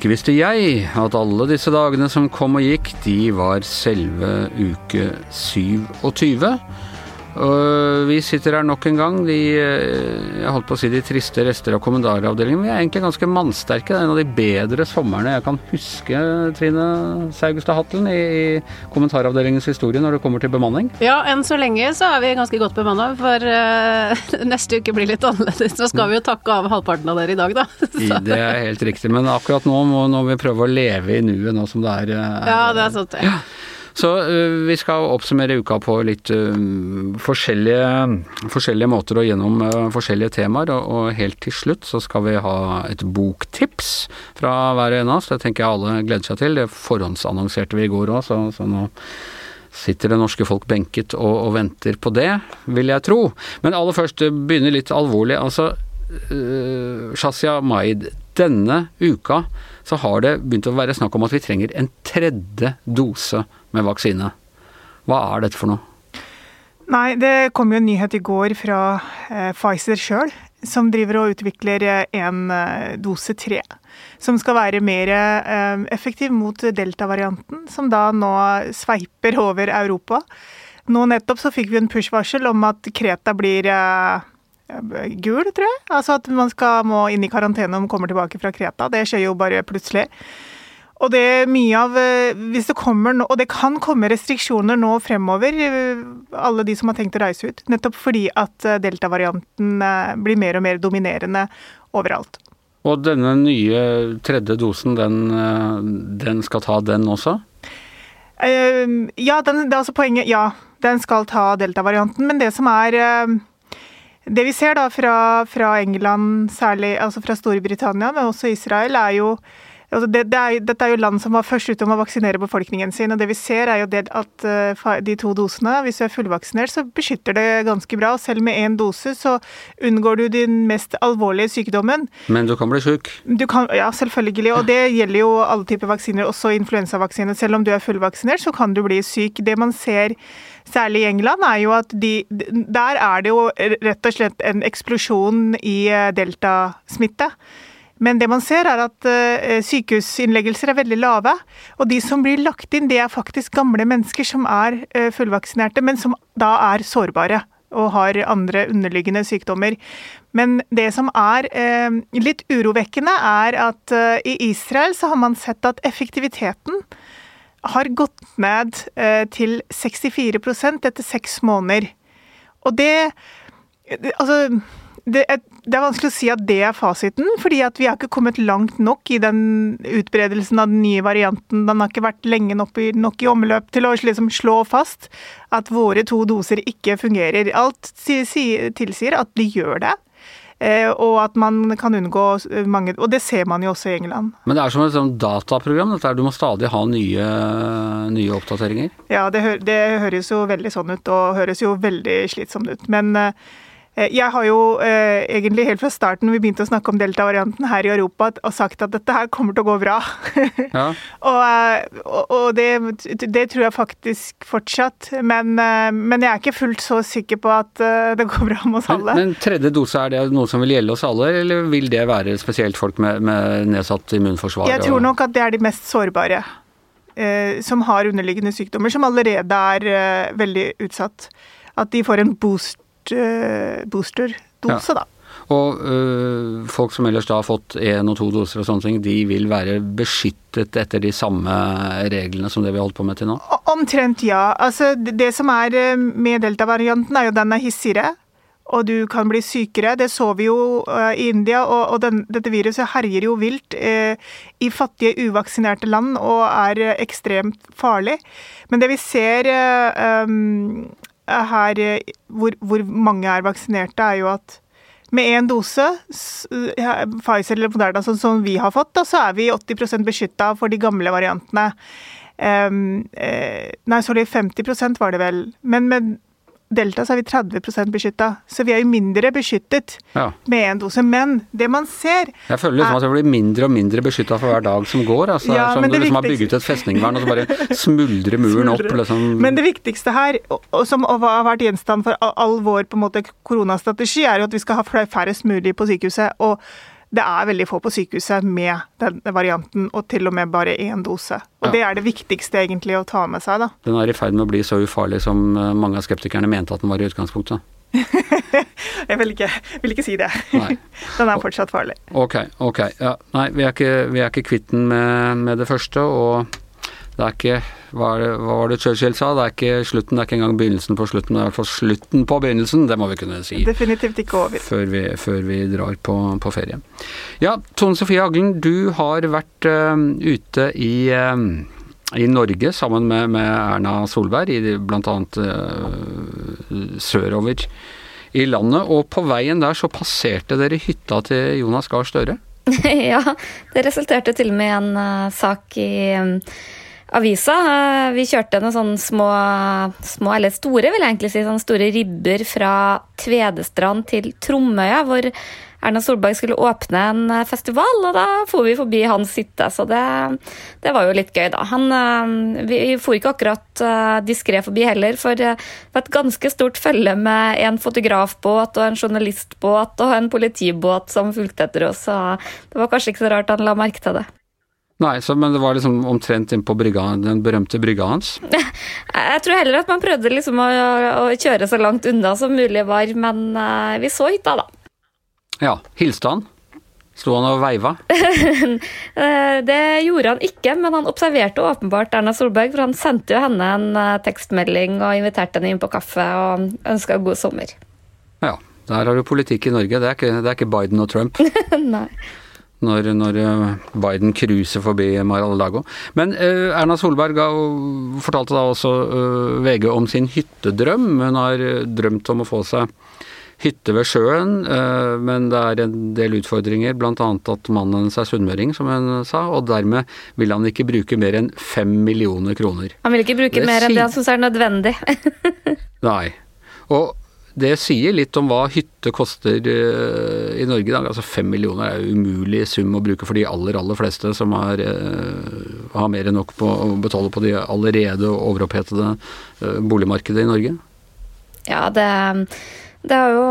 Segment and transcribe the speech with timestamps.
[0.00, 5.10] Ikke visste jeg at alle disse dagene som kom og gikk, de var selve uke
[5.28, 6.54] 27.
[7.38, 11.02] Og vi sitter her nok en gang, de, eh, jeg holdt på å si de
[11.04, 12.64] triste rester av kommandaravdelingen.
[12.64, 13.92] Vi er egentlig ganske mannsterke.
[13.92, 16.22] Det er en av de bedre somrene jeg kan huske,
[16.58, 16.86] Trine
[17.36, 18.60] Saugestad Hatlen, i
[18.94, 20.90] kommentaravdelingens historie når det kommer til bemanning.
[21.04, 25.10] Ja, enn så lenge så er vi ganske godt bemanna, for uh, neste uke blir
[25.12, 25.78] litt annerledes.
[25.78, 27.66] Så skal vi jo takke av halvparten av dere i dag, da.
[28.30, 31.54] Det er helt riktig, men akkurat nå må, må vi prøve å leve i nuet
[31.56, 32.16] nå som det er.
[32.18, 33.26] er ja, det er sant det.
[33.26, 33.38] Ja.
[33.92, 36.54] Så uh, vi skal oppsummere uka på litt uh,
[37.20, 37.88] forskjellige,
[38.52, 40.72] forskjellige, måter og gjennom uh, forskjellige temaer.
[40.76, 42.56] Og, helt til slutt så skal vi ha
[42.88, 44.08] et boktips
[44.38, 45.30] fra hver og en av oss.
[45.32, 46.60] Det tenker jeg alle gleder seg til.
[46.60, 48.86] Det forhåndsannonserte vi i går òg, så, så, nå
[49.80, 52.30] sitter det norske folk benket og, og, venter på det,
[52.74, 53.20] vil jeg tro.
[53.62, 55.38] Men aller først begynner litt alvorlig.
[55.38, 55.70] Altså,
[57.14, 59.44] Shazia Maid, denne uka
[59.90, 63.42] så har det begynt å være snakk om at vi trenger en tredje dose
[63.74, 64.30] med vaksine.
[65.10, 65.82] Hva er dette for noe?
[66.90, 68.78] Nei, det kom jo en nyhet i går fra
[69.30, 70.32] eh, Pfizer sjøl,
[70.66, 73.60] som driver og utvikler eh, en eh, dose tre.
[74.22, 78.32] Som skal være mer eh, effektiv mot delta-varianten, som da nå
[78.74, 80.22] sveiper over Europa.
[80.90, 84.29] Nå nettopp så fikk vi en push-varsel om at Kreta blir eh,
[85.22, 85.80] gul, tror jeg.
[85.88, 88.88] Altså at man skal, må inn i karantene om man kommer tilbake fra Kreta.
[88.92, 90.08] Det skjer jo bare plutselig.
[91.00, 94.98] Og det er mye av eh, hvis det kommer, Og det kan komme restriksjoner nå
[95.00, 96.02] fremover, eh,
[96.36, 97.64] alle de som har tenkt å reise ut.
[97.72, 99.80] Nettopp fordi at eh, delta-varianten
[100.20, 101.46] blir mer og mer dominerende
[101.96, 102.40] overalt.
[102.84, 103.80] Og denne nye
[104.24, 105.28] tredje dosen, den,
[106.20, 107.36] den skal ta den også?
[108.40, 110.28] Ja, den, det er altså poenget.
[110.30, 110.46] Ja,
[110.80, 112.24] den skal ta delta-varianten.
[112.24, 112.96] Men det som er
[114.30, 119.16] Det vi ser da fra, fra England, særlig altså fra Storbritannia, men også Israel, er
[119.16, 119.32] jo
[119.90, 122.40] altså det, det er, Dette er jo land som var først ute om å vaksinere
[122.42, 123.12] befolkningen sin.
[123.12, 126.12] og Det vi ser er jo det at uh, de to dosene, hvis du er
[126.14, 128.14] fullvaksinert, så beskytter det ganske bra.
[128.14, 129.38] og Selv med én dose så
[129.82, 132.08] unngår du den mest alvorlige sykdommen.
[132.28, 132.82] Men du kan bli
[133.50, 134.54] kan, ja, selvfølgelig.
[134.58, 137.34] Og det gjelder jo alle typer vaksiner, også influensavaksiner.
[137.34, 139.42] Selv om du er fullvaksinert, så kan du bli syk.
[139.44, 140.14] Det man ser
[140.70, 144.62] særlig i England, er jo at de, der er det jo rett og slett en
[144.66, 147.30] eksplosjon i eh, deltasmitte.
[148.00, 151.34] Men det man ser er at uh, sykehusinnleggelser er veldig lave.
[151.78, 155.84] Og de som blir lagt inn, det er faktisk gamle mennesker som er uh, fullvaksinerte,
[155.84, 159.76] men som da er sårbare og har andre underliggende sykdommer.
[160.34, 163.94] Men det som er uh, litt urovekkende, er at
[164.26, 166.82] i Israel så har man sett at effektiviteten
[167.70, 168.72] har gått ned
[169.36, 171.90] til 64% etter seks måneder.
[172.64, 173.12] Og det
[173.90, 174.60] Altså
[175.14, 177.98] det er, det er, vanskelig å si at det er fasiten, fordi at vi har
[177.98, 179.40] ikke kommet langt nok i den
[179.80, 181.64] utbredelsen av den nye varianten.
[181.68, 185.10] Den har ikke vært lenge nok i, nok i omløp til å liksom slå fast
[185.54, 187.52] at våre to doser ikke fungerer.
[187.56, 189.96] Alt tilsier at de gjør det.
[190.60, 192.24] Eh, og at man kan unngå
[192.68, 194.34] mange Og det ser man jo også i England.
[194.44, 197.30] Men det er som et sånt dataprogram, dette du må stadig ha nye,
[198.12, 198.92] nye oppdateringer?
[199.08, 202.84] Ja, det, det, høres jo veldig sånn ut, og høres jo veldig slitsomt ut.
[202.92, 203.32] Men Eh,
[204.08, 207.68] jeg har jo eh, egentlig helt fra starten når vi begynte å snakke om delta-varianten
[207.68, 210.00] her i Europa, og sagt at dette her kommer til å gå bra.
[210.70, 210.92] Ja.
[211.26, 212.00] og, eh,
[212.30, 212.66] og det,
[213.24, 215.10] det, tror jeg faktisk fortsatt.
[215.26, 218.78] Men, eh, men, jeg er ikke fullt så sikker på at det går bra med
[218.78, 219.16] oss alle.
[219.16, 222.06] Men, men, tredje dose, er det noe som vil gjelde oss alle, eller vil det
[222.08, 224.70] være spesielt folk med, med nedsatt immunforsvar?
[224.70, 226.44] Jeg tror nok at det er de mest sårbare.
[227.20, 231.28] Eh, som har underliggende sykdommer, som allerede er eh, veldig utsatt.
[231.76, 232.79] At de får en boost
[233.10, 235.00] Eh, boosterdose, ja.
[235.02, 235.06] da.
[235.50, 239.00] Og øh, folk som ellers da har fått én og to doser og sånne ting,
[239.02, 241.54] de vil være beskyttet etter de samme
[242.12, 243.38] reglene som det vi har holdt på med til nå?
[243.72, 244.50] Omtrent, ja.
[244.54, 248.14] Altså, det som er eh, med delta-varianten, er jo den er hissigere.
[248.70, 249.96] Og du kan bli sykere.
[249.98, 251.64] Det så vi jo uh, i India.
[251.64, 254.14] Og, og den, dette viruset herjer jo vilt uh,
[254.62, 258.14] i fattige, uvaksinerte land og er uh, ekstremt farlig.
[258.70, 259.50] Men det vi ser
[260.22, 260.86] um,
[261.30, 264.60] her eh, hvor, hvor mange er vaksinerte, er jo at
[265.10, 269.48] med én dose, Pfizer eller Moderna, sånn som vi har fått, da, så er vi
[269.50, 271.72] 80% beskytta for de gamle variantene.
[272.40, 275.42] Um, eh, nei, sorry, 50% var det vel.
[275.66, 276.12] Men med
[276.70, 280.28] Delta så er vi 30% beskytta, så vi er jo mindre beskyttet ja.
[280.46, 281.02] med én dose.
[281.02, 284.52] Men det man ser Jeg føler liksom at vi blir mindre og mindre beskytta for
[284.52, 285.32] hver dag som går.
[285.34, 288.86] Altså, ja, som du liksom har bygget et festningvern, og så bare smuldrer muren opp.
[288.86, 289.26] Liksom.
[289.42, 293.24] Men det viktigste her, og som har vært gjenstand for all vår på en måte
[293.26, 296.38] koronastrategi, er jo at vi skal ha færrest mulig på sykehuset.
[296.38, 296.62] og
[297.10, 301.02] det er veldig få på sykehuset med den varianten, og til og med bare én
[301.02, 301.40] dose.
[301.60, 301.72] Og Ja.
[301.72, 303.68] det er det viktigste egentlig å ta med seg, da.
[303.84, 306.72] Den er i ferd med å bli så ufarlig som eh, mange av skeptikerne mente
[306.74, 307.60] at den var i utgangspunktet.
[309.10, 309.48] Jeg vil ikke,
[309.82, 310.28] vil ikke si det.
[310.54, 310.76] Nei.
[311.18, 311.96] Den er fortsatt farlig.
[312.14, 312.78] Ok, ok.
[313.00, 316.46] Ja, nei, vi er ikke, vi er ikke kvitt den med, med det første, og
[317.20, 317.56] det er ikke
[317.90, 319.32] hva, er det, hva var det Churchill sa?
[319.36, 321.58] Det er ikke slutten, det er ikke engang begynnelsen på slutten, det er i hvert
[321.58, 322.86] fall slutten på begynnelsen.
[322.88, 323.60] Det må vi kunne si.
[323.66, 324.62] Definitivt ikke over.
[324.62, 326.80] Før vi, før vi drar på, på ferie.
[327.42, 331.36] Ja, Tone Sofie Haglen, du har vært uh, ute i, uh,
[332.16, 335.16] i Norge sammen med, med Erna Solberg, i bl.a.
[335.36, 337.68] Uh, sørover
[338.32, 338.86] i landet.
[338.86, 342.40] Og på veien der så passerte dere hytta til Jonas Gahr Støre.
[343.12, 343.22] ja,
[343.74, 345.90] det resulterte til og med i en uh, sak i
[346.20, 346.36] um,
[347.16, 347.56] avisa.
[347.70, 349.30] Eh, vi kjørte noen sånne små,
[350.06, 352.74] små, eller store vil jeg egentlig si, sånne store ribber fra
[353.20, 355.30] Tvedestrand til Tromøya, hvor
[355.80, 359.86] Erna Solberg skulle åpne en eh, festival, og da for vi forbi hans hytte, så
[359.88, 360.02] det,
[360.84, 361.64] det var jo litt gøy, da.
[361.72, 363.84] Han, eh, vi for ikke akkurat
[364.26, 365.54] diskré forbi heller, for det
[365.94, 371.34] var et ganske stort følge med en fotografbåt og en journalistbåt og en politibåt som
[371.36, 372.36] fulgte etter oss, så
[372.70, 374.28] det var kanskje ikke så rart han la merke til det.
[375.00, 378.34] Nei, så, men det var liksom omtrent inn på den berømte brygga hans.
[379.14, 380.68] Jeg tror heller at man prøvde liksom å,
[381.24, 384.66] å kjøre så langt unna som mulig var, men uh, vi så hytta, da.
[385.60, 386.44] Ja, hilste han?
[387.20, 387.96] Sto han og veiva?
[389.20, 393.40] Eh, Det gjorde han ikke, men han observerte åpenbart Erna Solberg, for han sendte jo
[393.42, 397.72] henne en eh, tekstmelding og inviterte henne inn på kaffe og ønska god sommer.
[398.44, 398.54] Ja,
[398.88, 400.00] der har du politikk i Norge.
[400.00, 401.42] Det er ikke, det er ikke Biden og Trump.
[401.96, 402.06] Nei.
[402.86, 403.64] Når, når eh,
[404.00, 405.84] Biden cruiser forbi Mar-a-Lago.
[406.18, 407.48] Men eh, Erna Solberg ga,
[408.24, 411.10] fortalte da også eh, VG om sin hyttedrøm.
[411.20, 412.92] Hun har eh, drømt om å få seg
[413.60, 417.12] hytte ved sjøen, eh, men det er en del utfordringer, bl.a.
[417.12, 420.08] at mannen hennes er sunnmøring, som hun sa, og dermed
[420.40, 422.96] vil han ikke bruke mer enn fem millioner kroner.
[423.04, 424.94] Han vil ikke bruke Det mer enn det han syns er nødvendig.
[426.08, 426.30] Nei.
[426.90, 427.12] Og
[427.58, 431.08] det sier litt om hva hytte koster eh, i Norge i dag.
[431.10, 434.54] Altså fem millioner er jo umulig sum å bruke for de aller, aller fleste som
[434.58, 435.64] er, eh,
[435.96, 440.76] har mer enn nok på å betale på de allerede overopphetede eh, boligmarkedet i Norge.
[441.66, 442.06] Ja, det,
[443.02, 443.46] det er jo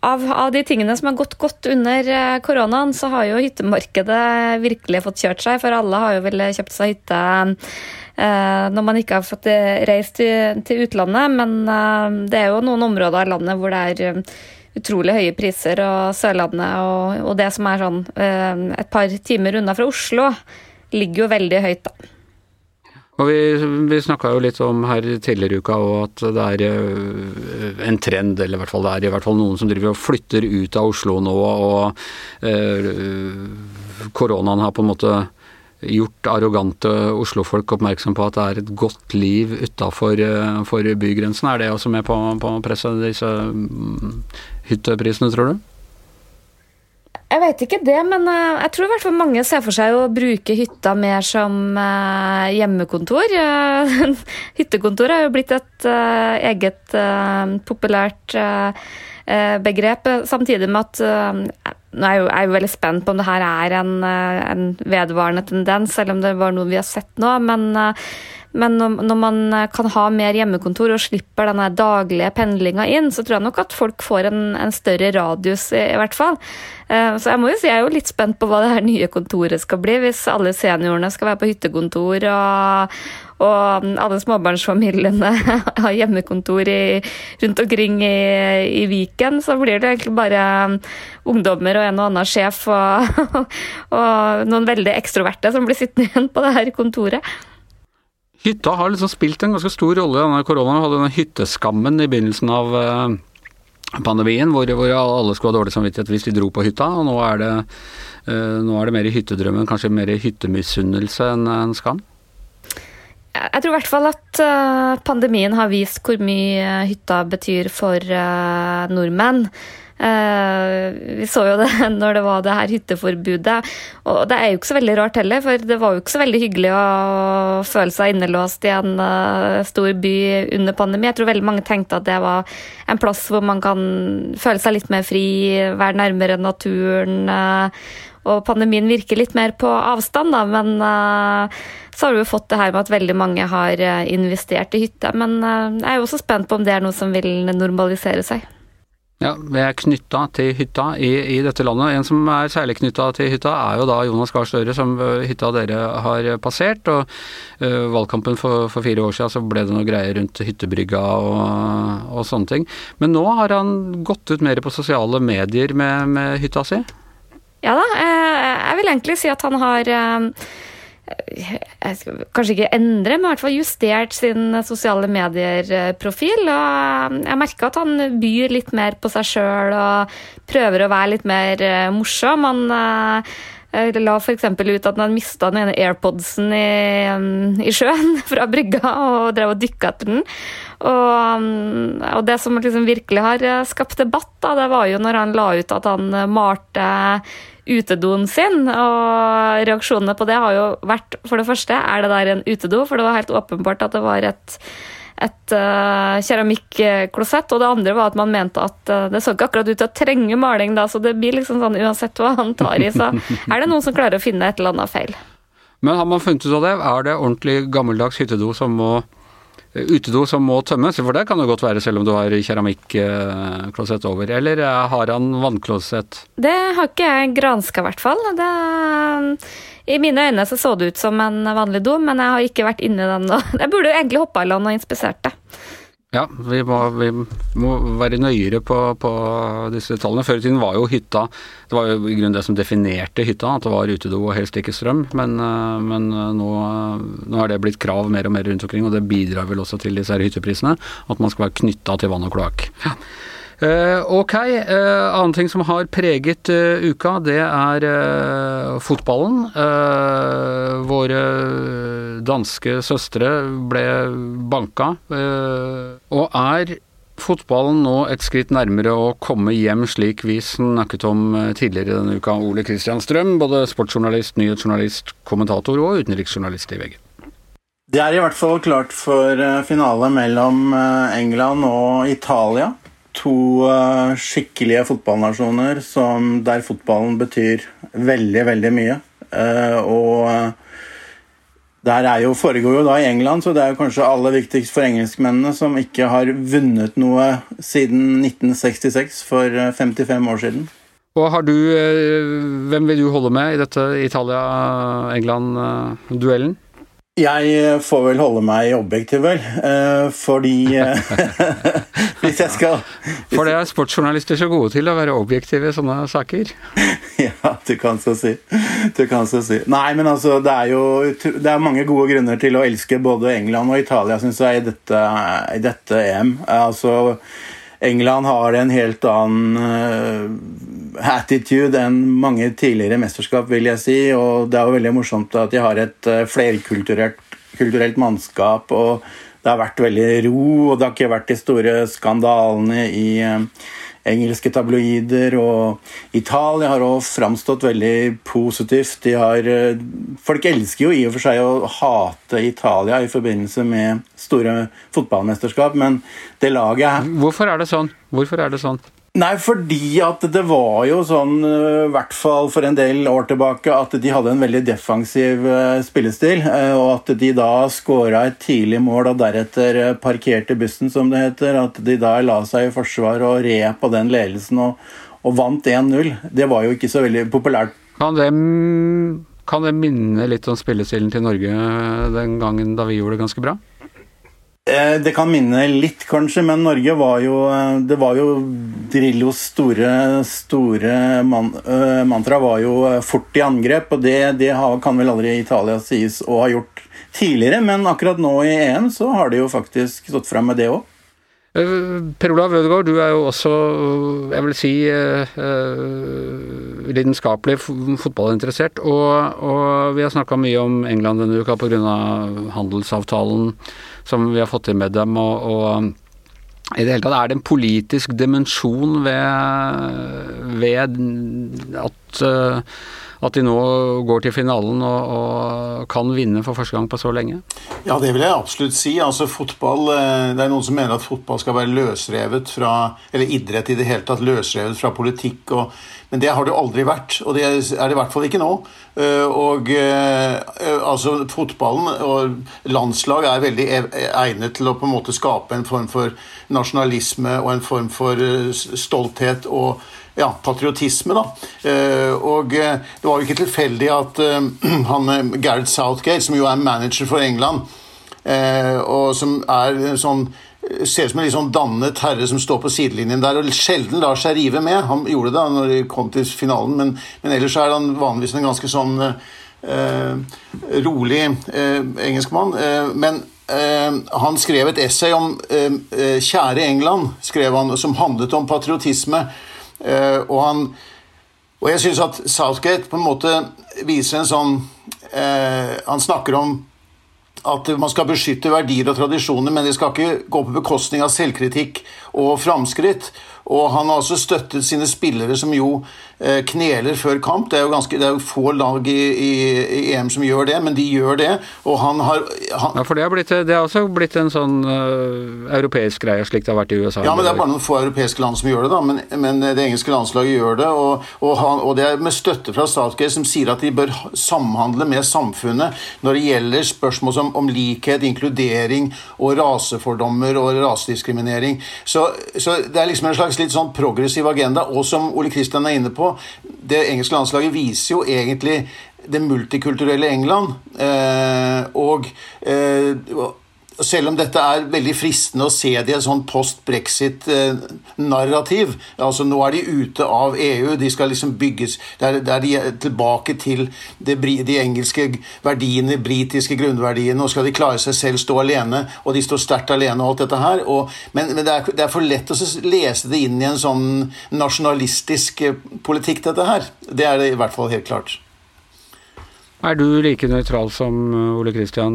[0.00, 2.08] av, av de tingene som har gått godt under
[2.44, 4.24] koronaen, så har jo hyttemarkedet
[4.64, 5.60] virkelig fått kjørt seg.
[5.62, 7.20] For alle har jo vel kjøpt seg hytte
[8.20, 11.36] når man ikke har fått eh, reist til, til utlandet.
[11.40, 14.38] Men eh, det er jo noen områder av landet hvor det er eh,
[14.78, 19.58] utrolig høye priser, og Sørlandet og, og det som er sånn eh, et par timer
[19.60, 20.30] unna fra Oslo,
[20.94, 22.10] ligger jo veldig høyt, da.
[23.20, 23.40] Og vi,
[23.90, 28.40] vi snakka jo litt om her tidligere i uka òg at det er en trend,
[28.40, 30.78] eller i hvert fall det er i hvert fall noen som driver og flytter ut
[30.80, 32.00] av Oslo nå, og
[32.48, 32.88] øh,
[34.16, 35.12] koronaen har på en måte
[35.80, 40.20] gjort arrogante Oslo-folk oppmerksom på at det er et godt liv utafor
[40.68, 41.48] for bygrensen.
[41.48, 44.22] Er det også med på, på presset, disse mm,
[44.68, 45.66] hytteprisene, tror du?
[47.30, 49.94] Jeg vet ikke det, men eh, jeg tror i hvert fall mange ser for seg
[49.94, 53.34] å bruke hytta mer som eh, hjemmekontor.
[53.38, 53.92] Eh,
[54.58, 58.82] Hyttekontor er jo blitt et eh, eget eh, populært eh,
[59.30, 63.04] eh, begrep, eh, samtidig med at eh, nå er jeg, jo, er jo veldig spent
[63.06, 66.68] på om det her er en, eh, en vedvarende tendens, selv om det var noe
[66.70, 67.32] vi har sett nå.
[67.42, 68.10] Men, eh,
[68.52, 73.22] men når, man eh, kan ha mer hjemmekontor og slipper denne daglige pendlinga inn, så
[73.22, 76.38] tror jeg nok at folk får en, en større radius, i, i hvert fall.
[76.90, 78.86] Eh, Så jeg må jo si jeg er jo litt spent på hva det her
[78.86, 82.96] nye kontoret skal bli, hvis alle seniorene skal være på hyttekontor og,
[83.46, 85.30] og alle småbarnsfamiliene
[85.84, 86.82] har hjemmekontor i,
[87.44, 88.16] rundt omkring i,
[88.82, 90.42] i Viken, så blir det egentlig bare
[91.30, 93.22] ungdommer og en og annen sjef og,
[93.94, 97.22] og noen veldig ekstroverte som blir sittende igjen på det her kontoret.
[98.40, 100.78] Hytta har liksom spilt en ganske stor rolle i denne koronaen.
[100.78, 105.74] Vi hadde denne hytteskammen i begynnelsen av eh, pandemien, hvor, hvor alle skulle ha dårlig
[105.74, 106.88] samvittighet hvis de dro på hytta.
[106.88, 107.50] Og nå er det,
[108.32, 112.00] eh, nå er det mer hyttedrømmen, kanskje mer i hyttemisunnelse enn en skam.
[113.36, 118.00] Jeg tror i hvert fall at eh, pandemien har vist hvor mye hytta betyr for
[118.90, 119.50] nordmenn.
[120.00, 121.68] Eh, vi så jo det
[122.00, 123.58] når det var det her hytteforbudet.
[124.08, 126.22] Og det er jo ikke så veldig rart heller, for det var jo ikke så
[126.22, 126.84] veldig hyggelig å
[127.68, 130.14] føle seg innelåst i en eh, stor by
[130.56, 131.10] under pandemi.
[131.10, 132.48] Jeg tror veldig mange tenkte at det var
[132.88, 133.82] en plass hvor man kan
[134.40, 135.24] føle seg litt mer fri,
[135.76, 137.26] være nærmere naturen.
[137.28, 137.82] eh,
[138.30, 142.58] og pandemien virker litt mer på avstand, da, men så har vi jo fått det
[142.60, 145.14] her med at veldig mange har investert i hytte.
[145.16, 148.44] Men jeg er jo også spent på om det er noe som vil normalisere seg.
[149.20, 151.90] Ja, vi er knytta til hytta i, i, dette landet.
[151.92, 154.94] En som er særlig knytta til hytta, er jo da Jonas Gahr Støre, som
[155.28, 156.88] hytta dere har passert.
[156.88, 157.04] Og
[157.60, 161.36] uh, valgkampen for, for, fire år siden så ble det noe greier rundt hyttebrygga og,
[162.14, 162.64] og, sånne ting.
[163.04, 166.80] Men nå har han gått ut mer på sosiale medier med, med hytta si?
[167.60, 169.92] Ja da, jeg vil egentlig si at han har
[172.34, 176.50] kanskje ikke endre, men i hvert fall justert sin sosiale medier-profil.
[176.50, 181.14] Og jeg merker at han byr litt mer på seg sjøl og prøver å være
[181.14, 182.46] litt mer eh, morsom.
[182.48, 183.34] Han eh,
[183.72, 184.44] la f.eks.
[184.44, 189.62] ut at han mista den ene airpodsen i, i, sjøen fra brygga og drev og
[189.62, 190.24] dykka etter den.
[190.80, 191.46] Og,
[192.16, 195.34] og, det som liksom virkelig har eh, skapt debatt, da, det var jo når han
[195.36, 196.90] la ut at han malte
[197.70, 198.64] utedoen sin.
[198.68, 202.84] Og reaksjonene på det har jo vært for det første, er det der en utedo?
[202.88, 204.58] For det var helt åpenbart at det var et,
[205.20, 207.52] et uh, keramikklosett.
[207.52, 209.88] Og det andre var at man mente at uh, det så ikke akkurat ut til
[209.88, 213.12] å trenge maling da, så det blir liksom sånn uansett hva han tar i, så
[213.12, 215.14] er det noen som klarer å finne et eller annet feil.
[215.80, 216.74] Men har man funnet ut av det?
[216.76, 219.19] Er det ordentlig gammeldags hyttedo som må Eh,
[219.74, 224.06] utedo som må tømmes, for det kan det godt være selv om du har keramikklosett
[224.08, 224.30] over.
[224.38, 226.24] Eller eh, har han vannklosett?
[226.40, 228.22] Det har ikke jeg granska, i hvert fall.
[228.38, 228.50] Det,
[229.94, 232.66] I mine øyne så, så det ut som en vanlig do, men jeg har ikke
[232.66, 233.28] vært inni den.
[233.62, 235.34] Jeg burde jo egentlig hoppa i land og inspisert det.
[236.10, 237.06] Ja, vi må, vi
[237.62, 237.68] må
[238.00, 239.10] være nøyere på, på,
[239.70, 240.24] disse tallene.
[240.26, 243.52] Før i tiden var jo hytta Det var jo i grunnen det som definerte hytta,
[243.54, 245.04] at det var utedo og helst ikke strøm.
[245.14, 246.48] Men, eh, men eh, nå,
[247.30, 249.78] nå, er det blitt krav mer og mer rundt omkring, og det bidrar vel også
[249.84, 250.74] til disse her hytteprisene.
[251.06, 252.66] At man skal være knytta til vann og kloakk.
[252.82, 252.96] Ja.
[253.60, 257.84] Uh, ok, uh, annen ting som har preget uh, uka, det er
[258.80, 259.50] fotballen.
[260.88, 261.20] våre
[262.26, 263.30] danske søstre
[263.70, 263.84] ble
[264.52, 266.76] banka, og er
[267.20, 272.32] fotballen nå et skritt nærmere å komme hjem, slik vi snakket om tidligere denne uka.
[272.40, 276.96] Ole Kristian Strøm, både sportsjournalist, nyhetsjournalist, kommentator og utenriksjournalist i VG.
[277.90, 280.70] Det er i hvert fall klart for finale mellom
[281.16, 282.70] England og Italia
[283.16, 283.66] to
[284.20, 285.80] skikkelige fotballnasjoner
[286.46, 288.96] der fotballen betyr veldig, veldig mye.
[289.82, 290.69] Og
[291.86, 294.72] der er jo, foregår jo da i England, så det er jo kanskje aller viktigst
[294.74, 300.68] for engelskmennene, som ikke har vunnet noe siden 1966, for 55 år siden.
[301.18, 301.54] Og har du,
[302.70, 306.56] Hvem vil du holde med i dette Italia-England-duellen?
[307.18, 309.40] Jeg får vel holde meg objektiv, vel.
[309.42, 311.10] Eh, fordi eh,
[312.22, 312.78] Hvis jeg skal
[313.34, 316.52] For det er sportsjournalister så gode til å være objektive i sånne saker?
[317.26, 318.36] ja, du kan så si.
[318.94, 319.58] Du kan så si.
[319.66, 323.34] Nei, men altså, det er jo det er mange gode grunner til å elske både
[323.40, 325.02] England og Italia, syns jeg, i dette,
[325.56, 326.36] i dette EM.
[326.46, 327.16] Altså
[327.82, 330.46] England har en helt annen
[331.00, 333.98] attitude enn mange tidligere mesterskap, vil jeg si.
[334.16, 338.72] Og det er jo veldig morsomt at de har et uh, flerkulturelt mannskap.
[338.72, 339.04] og
[339.40, 343.46] det har vært veldig ro, og det har ikke vært de store skandalene i uh,
[344.04, 345.36] engelske tabloider.
[345.40, 349.08] Og Italia har også framstått veldig positivt.
[349.16, 349.80] Har, eh,
[350.20, 355.74] folk elsker jo i og for seg å hate Italia i forbindelse med store fotballmesterskap,
[355.74, 356.02] men
[356.40, 357.90] det laget Hvorfor er det sånn?
[358.10, 358.80] Hvorfor er det sånn?
[359.18, 363.24] Nei, fordi at det var jo sånn, eh, i hvert fall for en del år
[363.26, 366.44] tilbake, at de hadde en veldig defensiv eh, spillestil.
[366.46, 371.24] Eh, og at de da skåra et tidlig mål og deretter parkerte bussen, som det
[371.24, 371.58] heter.
[371.58, 374.78] At de da la seg i forsvar og red på den ledelsen og,
[375.26, 376.12] og vant 1-0.
[376.30, 377.74] Det var jo ikke så veldig populært.
[377.98, 378.30] Kan det,
[379.50, 381.66] kan det minne litt om spillestilen til Norge
[382.14, 383.58] den gangen da vi gjorde det ganske bra?
[384.68, 388.34] Eh, det kan minne litt, kanskje, men Norge var jo eh, Det var jo
[388.92, 392.74] Drillos store, store man, uh, mantra var jo
[393.06, 394.50] fort i angrep, og det, det
[394.84, 396.82] kan vel aldri Italia sies å ha gjort
[397.16, 400.68] tidligere, men akkurat nå i EM så har de jo faktisk stått fram med det
[400.74, 400.82] òg.
[401.50, 403.52] Per Olav Ødegaard, du er jo også,
[404.30, 405.32] jeg vil si, eh,
[406.94, 408.78] lidenskapelig fotballinteressert.
[408.86, 411.96] Og, og vi har snakka mye om England denne uka pga.
[412.54, 413.56] handelsavtalen
[414.10, 415.16] som vi har fått til med dem.
[415.20, 415.90] og, og
[416.78, 420.76] i det hele tatt, Er det en politisk dimensjon ved, ved
[421.82, 422.20] at,
[423.20, 423.54] at de nå
[424.08, 427.42] går til finalen og, og kan vinne for første gang på så lenge?
[427.84, 428.94] Ja, det vil jeg absolutt si.
[429.02, 432.72] Altså fotball eh, Det er noen som mener at fotball skal være løsrevet fra
[433.12, 435.52] Eller idrett i det hele tatt løsrevet fra politikk.
[435.52, 435.76] Og,
[436.10, 438.50] men det har det aldri vært, og det er det i hvert fall ikke nå.
[439.00, 445.14] Eh, og altså fotballen og landslag er veldig e-, egnet til å på en måte
[445.14, 446.16] skape en form for
[446.50, 448.18] nasjonalisme og en form for
[448.56, 449.84] stolthet og
[450.20, 451.16] ja, patriotisme.
[451.16, 451.24] da.
[451.70, 454.50] Eh, og eh, det var jo ikke tilfeldig at eh,
[454.92, 457.66] han Gareth Southgate, som jo er manager for England,
[458.20, 460.26] og som er sånn
[460.84, 464.02] ser ut som en litt sånn dannet herre som står på sidelinjen der og sjelden
[464.02, 464.82] lar seg rive med.
[464.90, 468.36] Han gjorde det da når de kom til finalen, men, men ellers er han vanligvis
[468.36, 470.12] en ganske sånn eh,
[470.84, 472.52] rolig eh, engelskmann.
[472.60, 479.24] Eh, men han skrev et essay om 'Kjære England', skrev han, som handlet om patriotisme.
[479.80, 480.64] Eh, og han
[481.60, 483.30] og jeg syns at Southgate på en måte
[483.84, 484.52] viser en sånn
[485.12, 486.54] eh, Han snakker om
[487.50, 491.12] at man skal beskytte verdier og tradisjoner, men det skal ikke gå på bekostning av
[491.12, 491.78] selvkritikk
[492.14, 493.12] og framskritt.
[493.50, 495.80] Og han har også støttet sine spillere som jo
[496.20, 497.46] Eh, kneler før kamp.
[497.48, 499.28] Det er jo, ganske, det er jo få lag i, i,
[499.64, 501.30] i, EM som gjør det, men de gjør det.
[501.64, 502.26] Og han har
[502.60, 502.74] han...
[502.76, 506.44] Ja, for det har, blitt, det har, også blitt en sånn uh, europeisk greie, slik
[506.44, 507.06] det har vært i USA.
[507.06, 508.80] Ja, men det er bare noen få europeiske land som gjør det, da.
[508.84, 510.66] Men, men det engelske landslaget gjør det.
[510.68, 513.94] Og, og, han, og, det er med støtte fra Statgate, som sier at de bør
[514.12, 521.62] samhandle med samfunnet når det gjelder spørsmål som, om likhet, inkludering og rasefordommer og rasediskriminering.
[521.80, 521.99] Så,
[522.36, 525.78] så det er liksom en slags litt sånn progressiv agenda, og som Ole Kristian er
[525.78, 528.62] inne på, det engelske landslaget viser jo egentlig
[529.10, 530.54] det multikulturelle England.
[530.78, 532.08] Eh, og
[532.42, 532.92] eh,
[533.86, 538.68] selv om dette er veldig fristende å se det i et sånn post-brexit-narrativ
[539.00, 542.70] altså Nå er de ute av EU, de skal liksom bygges Der, der de er
[542.82, 543.60] tilbake til
[543.98, 545.02] de, de engelske
[545.44, 547.22] verdiene, britiske grunnverdiene.
[547.22, 550.20] og skal de klare seg selv, stå alene, og de står sterkt alene og alt
[550.24, 550.58] dette her.
[550.66, 550.82] Og,
[551.16, 552.34] men, men det, er, det, er, for lett å
[552.64, 553.84] lese det inn i en sånn
[554.34, 555.54] nasjonalistisk eh,
[555.86, 556.62] politikk, dette her.
[556.88, 558.10] Det er det i hvert fall helt klart.
[559.66, 561.94] Er du like nøytral som eh, Ole Kristian?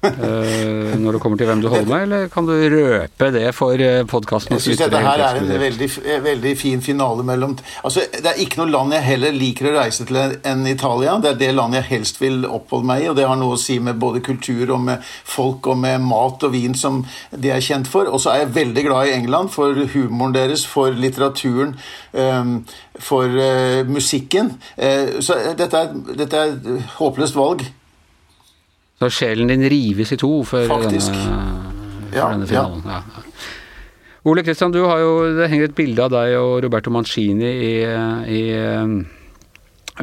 [0.00, 3.76] Uh, når det kommer til hvem du holder med, eller kan du røpe det for
[3.84, 4.54] eh, podkasten?
[4.56, 5.88] Jeg syns dette her er en veldig,
[6.24, 7.52] veldig, fin finale mellom
[7.84, 11.18] Altså, Det er ikke noe land jeg heller liker å reise til enn Italia.
[11.20, 13.60] Det er det landet jeg helst vil oppholde meg i, og det har noe å
[13.60, 17.02] si med både kultur og med folk og med mat og vin som
[17.36, 18.08] de er kjent for.
[18.08, 21.76] Og så er jeg veldig glad i England for humoren deres, for litteraturen,
[22.16, 22.56] um,
[22.96, 23.36] for
[23.88, 24.54] musikken.
[25.20, 27.68] Så dette er, dette er et håpløst valg.
[29.00, 31.14] Så sjelen din rives i to Faktisk.
[31.14, 32.82] denne, for ja, denne finalen.
[32.84, 32.98] Ja.
[33.00, 33.22] Ja.
[34.28, 37.72] Ole Kristian, du har jo, det henger et bilde av deg og Roberto Mancini i,
[38.28, 38.98] i um,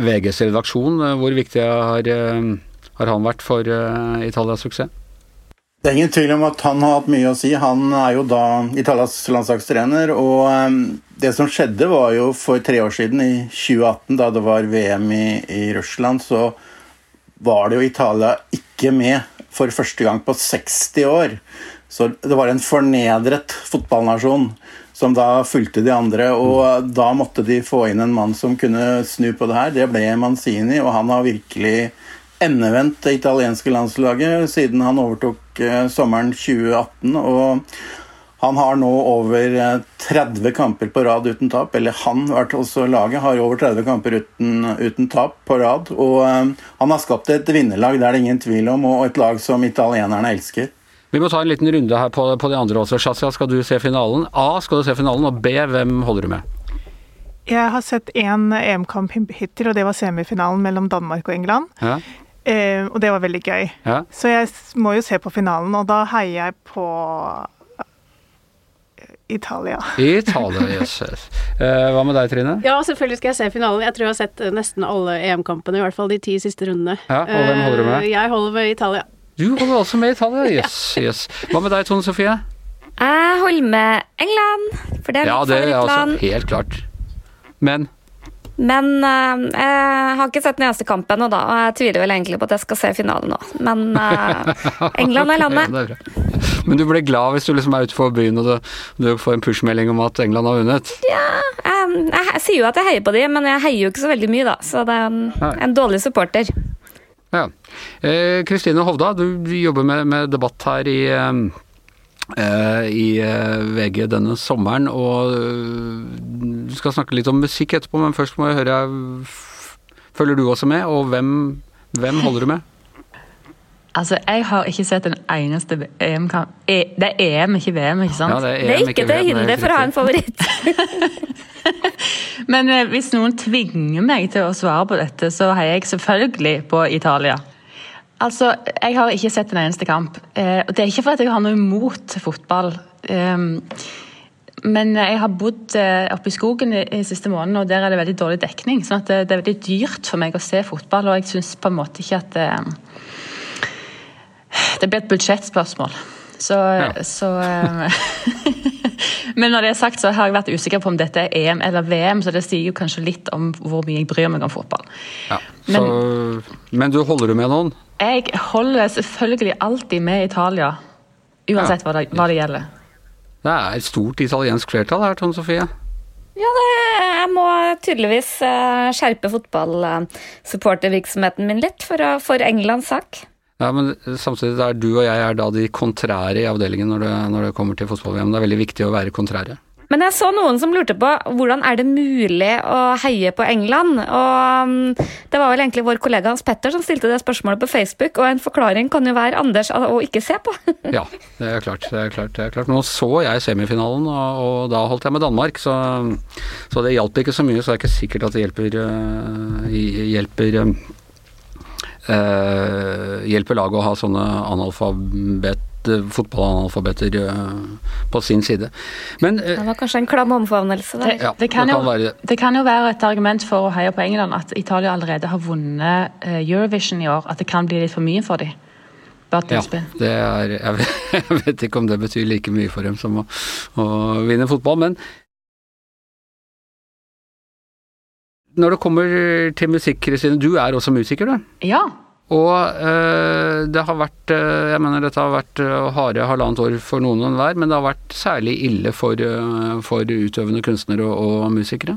[0.01, 0.97] VGs redaksjon.
[1.21, 2.55] Hvor viktig har, um,
[2.97, 4.89] har han vært for uh, Italias suksess?
[5.85, 7.53] Det er ingen tvil om at han har hatt mye å si.
[7.53, 8.43] Han er jo da
[8.81, 10.09] Italias landslagstrener.
[10.17, 10.89] Og
[11.21, 15.05] det som skjedde, var jo for tre år siden, i 2018, da det var VM
[15.13, 16.47] i, i Russland, så
[17.45, 19.21] var det jo Italia ikke med
[19.53, 21.37] for første gang på 60 år.
[21.89, 24.51] Så det var en fornedret fotballnasjon
[24.97, 26.31] som da fulgte de andre.
[26.33, 29.75] Og da måtte de få inn en mann som kunne snu på det her.
[29.75, 31.91] Det ble Manzini, og han har virkelig
[32.43, 37.15] endevendt det italienske landslaget siden han overtok eh, sommeren 2018.
[37.17, 37.63] og
[38.39, 41.75] han har nå over 30 eh, kamper på rad uten tap.
[41.75, 45.89] Eller han, også laget, har over 30 kamper uten, uten tap på rad.
[45.95, 49.17] Og um, han har skapt et vinnerlag, det er det ingen tvil om, og et
[49.17, 50.69] lag som italienerne elsker.
[51.09, 52.99] Vi må ta en liten runde her på, på de andre også.
[53.01, 54.27] Shazia, skal du se finalen?
[54.37, 55.25] A, skal du se finalen?
[55.25, 56.53] Og B, hvem holder du med?
[57.47, 61.69] Jeg har sett én EM-kamp hittil, og det var semifinalen mellom Danmark og England.
[61.81, 61.97] Ja.
[62.47, 63.69] Eh, og det var veldig gøy.
[63.87, 64.01] Ja.
[64.11, 66.85] Så jeg må jo se på finalen, og da heier jeg på
[69.27, 69.79] Italia.
[69.97, 71.01] Italia, yes.
[71.59, 72.53] Eh, hva med deg, Trine?
[72.63, 73.83] Ja, selvfølgelig skal jeg se finalen.
[73.83, 76.69] Jeg tror jeg har sett eh, nesten alle EM-kampene, i hvert fall de ti siste
[76.69, 76.95] rundene.
[77.09, 77.97] Ja, og hvem holder du med?
[77.99, 79.03] Eh, jeg holder med Italia.
[79.37, 80.79] Du holder også med Italia, yes.
[81.01, 81.25] yes.
[81.51, 82.37] Hva med deg, Tone Sofie?
[82.97, 84.71] Jeg holder med England,
[85.03, 85.51] for det er ja, mitt favorittland.
[85.51, 86.81] Ja, det er altså helt klart.
[87.59, 87.89] Men
[88.57, 92.13] men uh, jeg har ikke sett den eneste kampen og da, og jeg tviler vel
[92.15, 93.37] egentlig på at jeg skal se finalen nå.
[93.61, 94.49] Men uh,
[95.03, 96.47] England er landet.
[96.69, 98.71] Men du blir glad hvis du liksom er ute på byen og du,
[99.03, 100.95] du får en push-melding om at England har vunnet?
[101.07, 101.25] Ja,
[101.63, 104.05] jeg, jeg, jeg, sier jo at jeg heier på dem, men jeg heier jo ikke
[104.05, 104.57] så veldig mye, da.
[104.65, 105.21] Så det er en,
[105.67, 106.51] en dårlig supporter.
[107.35, 107.47] Ja.
[108.47, 110.99] Kristine eh, Hovda, du jobber med, med debatt her i
[112.35, 114.89] Eh, i eh, VG denne sommeren.
[114.91, 116.01] Og eh,
[116.67, 118.81] du skal snakke litt om musikk etterpå, men først må jeg høre
[120.17, 121.27] Følger du også med, og hvem,
[121.93, 122.76] hvem holder du med?
[123.97, 128.17] Altså, Jeg har ikke sett en eneste EM-kamp e, Det er EM, ikke VM, ikke
[128.19, 128.35] sant?
[128.35, 130.43] Ja, det, Det er ikke til det er hinder for å ha en favoritt.
[132.53, 136.55] Men eh, hvis noen tvinger meg til å svare på dette, så heier jeg selvfølgelig
[136.69, 137.39] på Italia.
[138.23, 140.19] Altså, Jeg har ikke sett en eneste kamp.
[140.37, 142.75] Eh, og Det er ikke fordi jeg har noe imot fotball.
[143.09, 143.49] Eh,
[144.67, 147.99] men jeg har bodd oppe i skogen i, i siste måneden, og der er det
[147.99, 148.81] veldig dårlig dekning.
[148.85, 151.51] sånn at det, det er veldig dyrt for meg å se fotball, og jeg syns
[151.61, 153.05] på en måte ikke at eh,
[154.81, 155.91] Det blir et budsjettspørsmål.
[156.37, 156.93] Så, Ja.
[157.03, 157.91] så eh,
[159.37, 161.61] Men når det er sagt, så har jeg vært usikker på om dette er EM
[161.65, 164.49] eller VM, så det sier jo kanskje litt om hvor mye jeg bryr meg om
[164.49, 164.85] fotball.
[165.29, 165.81] Ja, så,
[166.71, 167.73] men du holder du med noen?
[168.01, 170.71] Jeg holder selvfølgelig alltid med Italia,
[171.49, 172.63] uansett hva, det, hva det gjelder.
[173.45, 175.65] Det er et stort italiensk flertall her, Tone Sofie.
[176.37, 176.67] Ja, det,
[177.21, 177.45] jeg må
[177.85, 183.09] tydeligvis eh, skjerpe fotballsupportervirksomheten min litt for, å, for Englands sak.
[183.57, 187.13] Ja, men samtidig er du og jeg er da de kontrære i avdelingen når det,
[187.33, 188.29] når det kommer til fotball-VM.
[188.29, 189.57] Det er veldig viktig å være kontrære.
[189.87, 194.01] Men jeg så noen som lurte på hvordan er det mulig å heie på England.
[194.03, 197.69] Og mm, det var vel egentlig vår kollega Hans Petter som stilte det spørsmålet på
[197.71, 200.55] Facebook, og en forklaring kan jo være Anders å ikke se på.
[200.97, 201.03] Ja,
[201.39, 201.87] det er klart.
[201.91, 202.69] det er klart, det er klart.
[202.71, 205.73] Nå så jeg semifinalen, og, og da holdt jeg med Danmark, så,
[206.71, 207.59] så det hjalp ikke så mye.
[207.63, 209.75] Så det er ikke sikkert at det hjelper, øh,
[210.13, 210.59] hjelper
[212.09, 217.31] øh, hjelper laget å ha sånne analfabet, fotballanalfabeter øh,
[218.11, 218.69] på sin side.
[219.23, 221.13] Men Det var kanskje en klam omfavnelse der.
[221.21, 222.37] ja, Det kan, det jo, kan være det.
[222.39, 226.11] kan jo være et argument for å heie på England at Italia allerede har vunnet
[226.21, 227.23] eh, Eurovision i år.
[227.29, 228.51] At det kan bli litt for mye for dem.
[229.31, 229.41] Ja,
[229.99, 233.17] det er, jeg, vet, jeg vet ikke om det betyr like mye for dem som
[233.19, 233.25] å,
[233.75, 233.87] å
[234.27, 234.95] vinne fotball, men
[238.57, 239.15] når det kommer
[239.57, 241.47] til musikk, Kristine, du er også musiker, du.
[241.67, 241.85] Ja.
[242.35, 242.51] Og
[242.83, 246.99] eh, det har vært eh, Jeg mener dette har vært eh, harde halvannet år for
[247.03, 249.21] noen og enhver, men det har vært særlig ille for,
[249.87, 251.95] for utøvende kunstnere og, og musikere.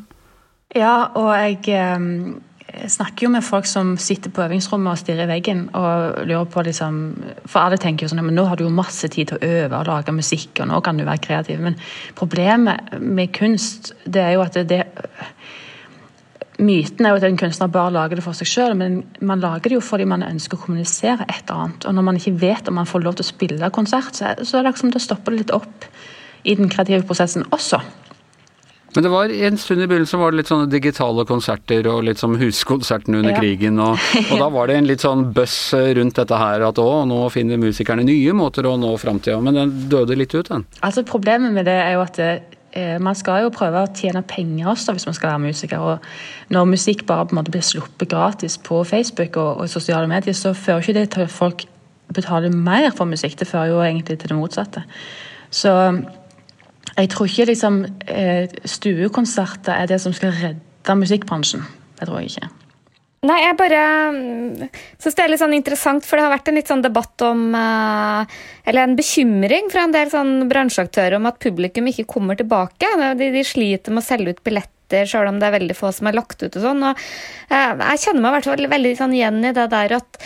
[0.79, 5.33] Ja, og jeg eh, snakker jo med folk som sitter på øvingsrommet og stirrer i
[5.33, 7.01] veggen og lurer på liksom
[7.51, 9.81] For alle tenker jo sånn men nå har du jo masse tid til å øve
[9.81, 11.59] og lage musikk, og nå kan du være kreativ.
[11.65, 11.79] Men
[12.19, 14.85] problemet med kunst, det er jo at det, det
[16.61, 19.71] Myten er jo at en kunstner bare lager det for seg sjøl, men man lager
[19.73, 21.87] det jo fordi man ønsker å kommunisere et eller annet.
[21.89, 24.63] Og når man ikke vet om man får lov til å spille konsert, så er
[24.67, 25.89] det liksom det stopper litt opp
[26.45, 27.81] i den kreative prosessen også.
[28.91, 32.19] Men det var en stund i begynnelsen var det litt sånne digitale konserter og litt
[32.19, 33.39] som huskonserten under Ja.
[33.39, 33.95] krigen, og,
[34.33, 35.59] og da var det en litt sånn buzz
[35.95, 39.77] rundt dette her at å, nå finner musikerne nye måter å nå framtida, men den
[39.93, 40.67] døde litt ut, den.
[40.83, 42.57] Altså Problemet med det er jo at det, eh,
[43.03, 45.79] man skal jo prøve å tjene penger også hvis man skal være musiker.
[45.79, 50.07] og Når musikk bare på en måte blir sluppet gratis på Facebook og, og sosiale
[50.07, 51.65] medier, så fører ikke det til at folk
[52.15, 53.39] betaler mer for musikk.
[53.39, 54.85] Det fører jo egentlig til det motsatte.
[55.51, 55.75] Så
[56.97, 61.67] jeg tror ikke liksom eh, stuekonserter er det som skal redde musikkbransjen.
[61.99, 62.60] Det tror jeg ikke.
[63.21, 63.81] Nei, jeg bare
[64.97, 67.51] syns det er litt sånn interessant, for det har vært en litt sånn debatt om
[67.53, 72.89] eh, Eller en bekymring fra en del sånn bransjeaktører om at publikum ikke kommer tilbake.
[73.21, 76.09] De, de sliter med å selge ut billetter sjøl om det er veldig få som
[76.09, 76.81] er lagt ut og sånn.
[76.81, 77.05] og
[77.53, 80.21] eh, Jeg kjenner meg i hvert fall veldig sånn igjen i det der at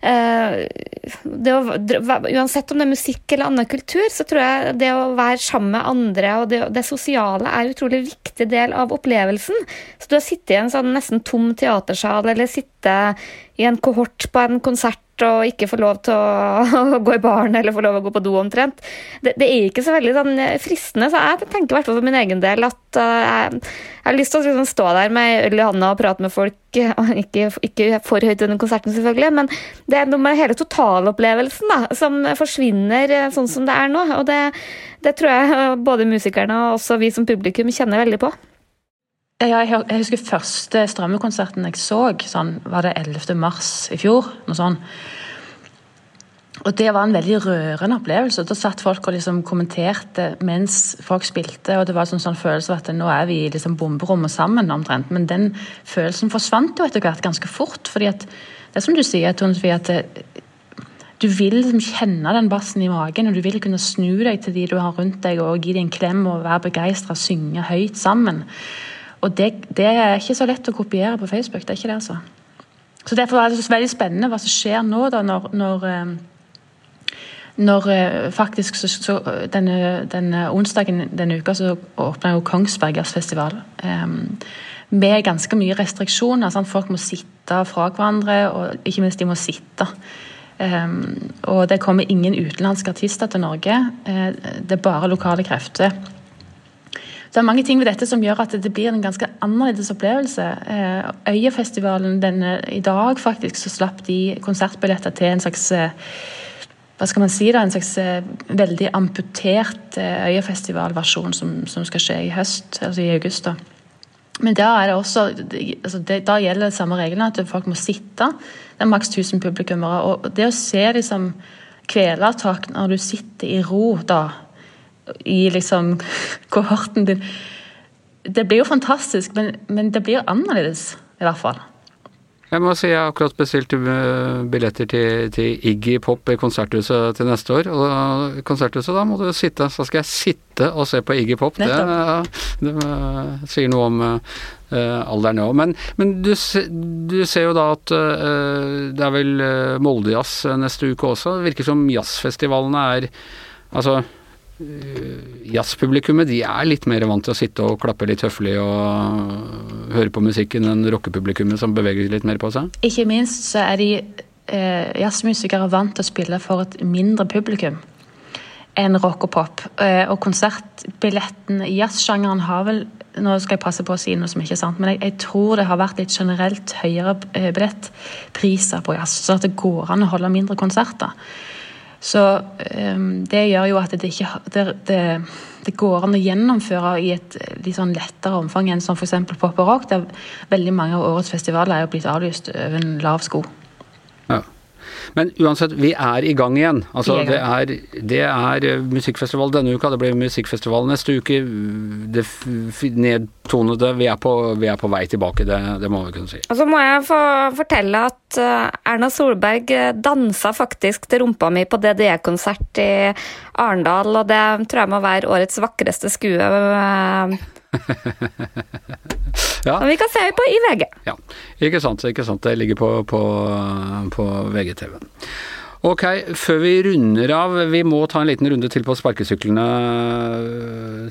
[0.00, 5.10] det å, uansett om det er musikk eller annen kultur, så tror jeg det å
[5.18, 9.68] være sammen med andre og det, det sosiale er en utrolig viktig del av opplevelsen.
[10.00, 13.20] Så du har sittet i en sånn nesten tom teatersal, eller sittet
[13.60, 17.58] i en kohort på en konsert og ikke få lov til å, gå i baren
[17.58, 18.82] eller få lov å gå på do omtrent.
[19.24, 22.06] Det, det er ikke så veldig sånn fristende, så jeg tenker i hvert fall for
[22.06, 23.60] min egen del at uh, jeg,
[24.00, 26.32] jeg har lyst til å liksom stå der med øl i handa og prate med
[26.34, 26.56] folk,
[27.22, 29.50] ikke, ikke for høyt under konserten selvfølgelig, men
[29.90, 34.06] det er noe med hele totalopplevelsen da, som forsvinner eh, sånn som det er nå.
[34.18, 34.40] Og det,
[35.04, 38.32] det tror jeg eh, både musikerne og også vi som publikum kjenner veldig på.
[39.40, 43.32] Ja, jeg, jeg husker første strømmekonserten jeg så, sånn, var det 11.
[43.40, 44.28] mars i fjor.
[44.44, 44.82] noe sånt.
[46.60, 48.44] Og Det var en veldig rørende opplevelse.
[48.44, 51.78] Da satt folk og liksom kommenterte mens folk spilte.
[51.78, 54.68] og Det var en sånn følelse av at nå er vi i liksom bomberommet sammen,
[54.70, 55.08] omtrent.
[55.10, 55.54] Men den
[55.88, 57.88] følelsen forsvant jo etter hvert ganske fort.
[57.88, 60.04] fordi at det er som du sier, Tone at det,
[61.20, 64.54] du vil liksom kjenne den bassen i magen, og du vil kunne snu deg til
[64.54, 67.96] de du har rundt deg og gi dem en klem og være begeistra, synge høyt
[67.96, 68.44] sammen.
[69.20, 71.62] Og det, det er ikke så lett å kopiere på Facebook.
[71.66, 72.16] det er ikke det altså.
[73.06, 77.14] Så Derfor er det så veldig spennende hva som skjer nå, da, når, når, eh,
[77.56, 79.18] når eh, faktisk så, så
[79.52, 83.56] denne, denne onsdagen denne uka så åpna jo Kongsbergers festival.
[83.84, 84.36] Um,
[84.90, 86.50] med ganske mye restriksjoner.
[86.50, 86.68] Sant?
[86.68, 89.86] Folk må sitte fra hverandre, og ikke minst de må sitte.
[90.60, 93.76] Um, og det kommer ingen utenlandske artister til Norge.
[94.06, 94.28] Uh,
[94.60, 95.94] det er bare lokale krefter.
[97.30, 100.46] Det er mange ting ved dette som gjør at det blir en ganske annerledes opplevelse.
[100.66, 105.90] Uh, Øyafestivalen denne, i dag faktisk så slapp de konsertbilletter til en slags uh,
[106.98, 107.94] hva skal man si da, en slags
[108.52, 113.46] veldig amputert Øyafestivalversjon som, som skal skje i høst, altså i august.
[113.46, 113.54] da.
[114.44, 115.24] Men da er det også,
[115.84, 118.30] altså det, da gjelder det samme reglene, at folk må sitte.
[118.76, 120.02] Det er maks 1000 publikummere.
[120.08, 121.30] Og det å se liksom
[121.90, 124.22] kvelertak når du sitter i ro da,
[125.24, 125.96] i liksom
[126.50, 127.24] kohorten din
[128.20, 131.60] Det blir jo fantastisk, men, men det blir annerledes, i hvert fall.
[132.50, 137.14] Jeg må si jeg har akkurat bestilt eh, billetter til, til Iggy Pop i Konserthuset
[137.14, 137.68] til neste år.
[137.70, 139.68] Og Konserthuset, da må du sitte.
[139.70, 141.60] Så skal jeg sitte og se på Iggy Pop.
[141.60, 142.88] Det, det, det,
[143.52, 144.18] sier noe om uh,
[144.74, 145.54] alderen òg.
[145.62, 149.34] Men, men du, du, ser jo da at uh, det er vel
[149.86, 151.38] Moldejazz neste uke også.
[151.38, 153.12] Det virker som jazzfestivalene er
[153.70, 154.19] Altså Eh,
[155.50, 160.12] jazzpublikummet de er litt mer vant til å sitte og klappe litt høflig og høre
[160.12, 162.68] på musikken enn rockepublikummet som beveger litt mer på seg?
[162.86, 167.80] Ikke minst så er de eh, jazzmusikere vant til å spille for et mindre publikum
[168.78, 169.62] enn rock og pop.
[169.82, 172.84] Eh, og konsertbilletten jazzsjangeren har vel
[173.20, 175.16] nå skal jeg passe på å si noe som ikke er sant, men jeg, jeg
[175.24, 180.06] tror det har vært litt generelt høyere billettpriser på jazz, så at det går an
[180.06, 181.16] å holde mindre konserter.
[182.00, 185.00] Så um, det gjør jo at det ikke det, det,
[185.66, 189.14] det, går an å gjennomføre i et litt sånn lettere omfang enn som f.eks.
[189.34, 189.88] pop og rock.
[189.92, 190.06] Der
[190.52, 193.44] veldig mange av årets festivaler er blitt avlyst over en lav sko.
[195.18, 196.82] Men uansett, vi er i gang igjen.
[196.96, 197.72] Altså, det, er,
[198.12, 201.40] det er eh, musikkfestival denne uka, det blir musikkfestival neste uke.
[202.14, 202.24] Det
[203.00, 206.40] nedtonede Vi er på, vi er på vei tilbake, det, det, må vi kunne si.
[206.48, 207.20] Og så må jeg få
[207.58, 212.90] fortelle at eh, Erna Solberg eh, dansa faktisk til rumpa mi på DDE-konsert i
[213.60, 216.38] Arendal, og det tror jeg må være årets vakreste skue
[219.68, 219.76] ja.
[219.78, 220.84] Og vi kan se på i VG.
[221.08, 221.16] Ja,
[221.68, 222.04] ikke sant.
[222.08, 222.42] ikke sant.
[222.44, 223.22] Det ligger på, på,
[224.14, 225.08] på VGTV-en.
[225.90, 226.02] Ok,
[226.36, 229.64] før vi runder av, vi må ta en liten runde til på sparkesyklene,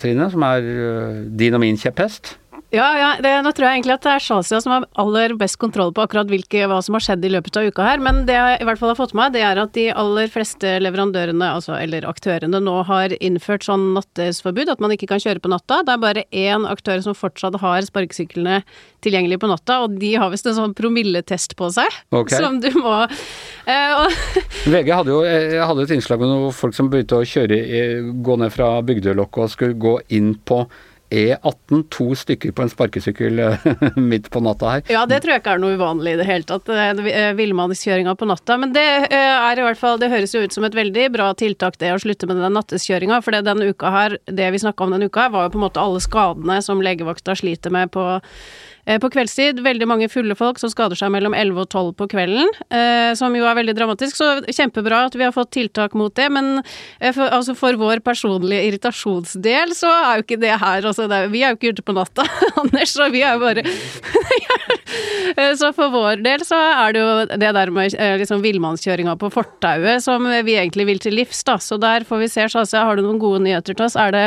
[0.01, 2.35] Trine, som er eh, din og min kjepphest.
[2.73, 5.57] Ja, ja det, nå tror jeg egentlig at det er Shazia som har aller best
[5.61, 8.03] kontroll på akkurat hvilke, hva som har skjedd i løpet av uka her.
[8.03, 10.31] Men det jeg i hvert fall har fått med meg, det er at de aller
[10.31, 15.43] fleste leverandørene, altså, eller aktørene, nå har innført sånn nattesforbud, at man ikke kan kjøre
[15.43, 15.81] på natta.
[15.87, 18.61] Det er bare én aktør som fortsatt har sparkesyklene
[19.03, 22.37] tilgjengelig på natta, og de har visst en sånn promilletest på seg, okay.
[22.39, 24.21] som du må uh,
[24.73, 27.59] VG hadde jo jeg hadde et innslag med noen folk som begynte å kjøre,
[28.25, 30.63] gå ned fra Bygdelokket og skulle gå inn på
[31.09, 33.65] E18, to stykker på en sparkesykkel eh,
[34.11, 34.83] midt på natta her.
[34.93, 38.13] Ja, det tror jeg ikke er noe uvanlig i det hele tatt, eh, eh, villmannskjøringa
[38.19, 38.59] på natta.
[38.61, 41.79] Men det er i hvert fall, det høres jo ut som et veldig bra tiltak
[41.81, 43.21] det å slutte med den natteskjøringa.
[43.25, 45.61] For det denne uka her, det vi snakka om denne uka her, var jo på
[45.61, 48.05] en måte alle skadene som legevakta sliter med på
[48.97, 52.49] på kveldstid veldig mange fulle folk som skader seg mellom 11 og 12 på kvelden,
[52.73, 54.17] eh, som jo er veldig dramatisk.
[54.17, 58.02] Så kjempebra at vi har fått tiltak mot det, men eh, for, altså for vår
[58.06, 61.86] personlige irritasjonsdel så er jo ikke det her altså det Vi er jo ikke ute
[61.86, 62.25] på natta,
[62.62, 63.65] Anders, så vi er jo bare
[65.60, 70.04] Så for vår del så er det jo det der med liksom villmannskjøringa på fortauet
[70.04, 71.60] som vi egentlig vil til livs, da.
[71.62, 73.97] Så der får vi se, Shazia, har du noen gode nyheter til oss?
[73.99, 74.25] Er det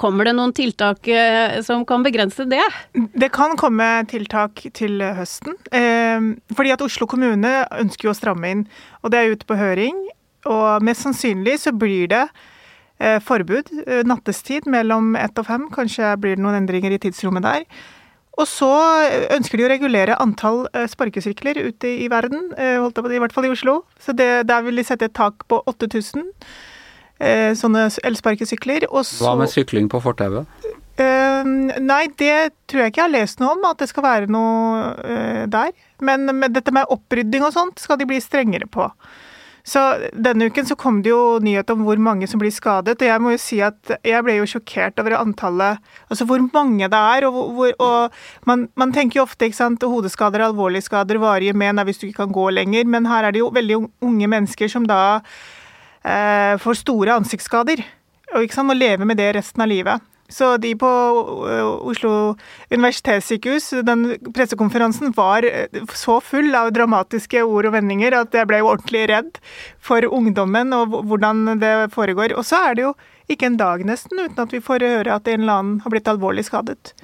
[0.00, 2.62] Kommer det noen tiltak eh, som kan begrense det?
[2.92, 5.56] Det kan komme tiltak til høsten.
[5.74, 8.66] Eh, fordi at Oslo kommune ønsker jo å stramme inn,
[9.02, 10.00] og det er ute på høring.
[10.50, 12.24] Og mest sannsynlig så blir det
[12.98, 13.70] eh, forbud
[14.08, 15.68] nattestid mellom ett og fem.
[15.74, 17.68] Kanskje blir det noen endringer i tidsrommet der.
[18.34, 18.72] Og så
[19.30, 23.84] ønsker de å regulere antall sparkesykler ute i verden, i hvert fall i Oslo.
[24.02, 26.32] Så det, der vil de sette et tak på 8000.
[27.22, 28.88] Eh, sånne elsparkesykler.
[28.90, 30.48] Hva med sykling på fortauet?
[30.94, 31.42] Uh,
[31.82, 34.90] nei, det tror jeg ikke jeg har lest noe om, at det skal være noe
[34.94, 35.72] uh, der.
[36.04, 38.86] Men med dette med opprydding og sånt skal de bli strengere på.
[39.64, 39.80] Så
[40.12, 43.22] denne uken så kom det jo nyhet om hvor mange som blir skadet, og jeg
[43.24, 45.80] må jo si at jeg ble jo sjokkert over antallet
[46.12, 49.86] Altså hvor mange det er, og, hvor, og man, man, tenker jo ofte ikke sant,
[49.88, 53.40] hodeskader, alvorlige skader, varige men hvis du ikke kan gå lenger, men her er det
[53.40, 55.00] jo veldig unge mennesker som da
[56.04, 57.84] eh, får store ansiktsskader.
[58.34, 60.10] Og ikke sant, må leve med det resten av livet.
[60.28, 60.90] Så de på
[61.50, 62.12] eh, Oslo
[62.72, 68.62] universitetssykehus, den pressekonferansen var eh, så full av dramatiske ord og vendinger at jeg ble
[68.62, 69.36] jo ordentlig redd
[69.84, 72.34] for ungdommen og hvordan det foregår.
[72.38, 72.94] Og så er det jo
[73.30, 76.08] ikke en dag nesten uten at vi får høre at en eller annen har blitt
[76.10, 76.96] alvorlig skadet.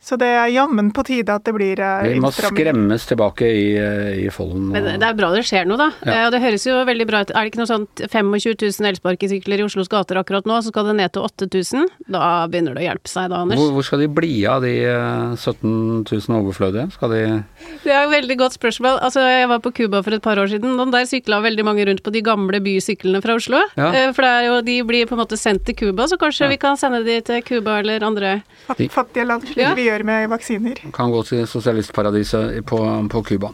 [0.00, 2.14] Så det er jammen på tide at det blir innstramming.
[2.14, 2.58] Vi må innstramming.
[2.62, 4.68] skremmes tilbake i, eh, i folden.
[4.72, 5.88] Men det, er bra det skjer noe, da.
[6.06, 6.12] Ja.
[6.12, 7.32] Eh, Og det høres jo veldig bra ut.
[7.34, 10.86] Er det ikke noe sånt 25 000 elsparkesykler i Oslos gater akkurat nå, så skal
[10.86, 11.88] det ned til 8000?
[12.14, 13.58] Da begynner det å hjelpe seg da, Anders.
[13.58, 16.86] Hvor, hvor skal de bli av de eh, 17 000 overflødige?
[16.94, 17.20] Skal de
[17.84, 19.00] Det er jo et veldig godt spørsmål.
[19.02, 21.84] Altså, jeg var på Cuba for et par år siden, og der sykla veldig mange
[21.90, 23.60] rundt på de gamle bysyklene fra Oslo.
[23.76, 23.90] Ja.
[23.92, 26.48] Eh, For det er jo, de blir på en måte sendt til Cuba, så kanskje
[26.54, 28.38] vi kan sende de til Cuba eller andre
[28.94, 29.74] Fattige land, Ja.
[29.88, 30.80] Gjør med vaksiner.
[30.94, 32.78] kan gå til sosialistparadiset på,
[33.10, 33.52] på Cuba.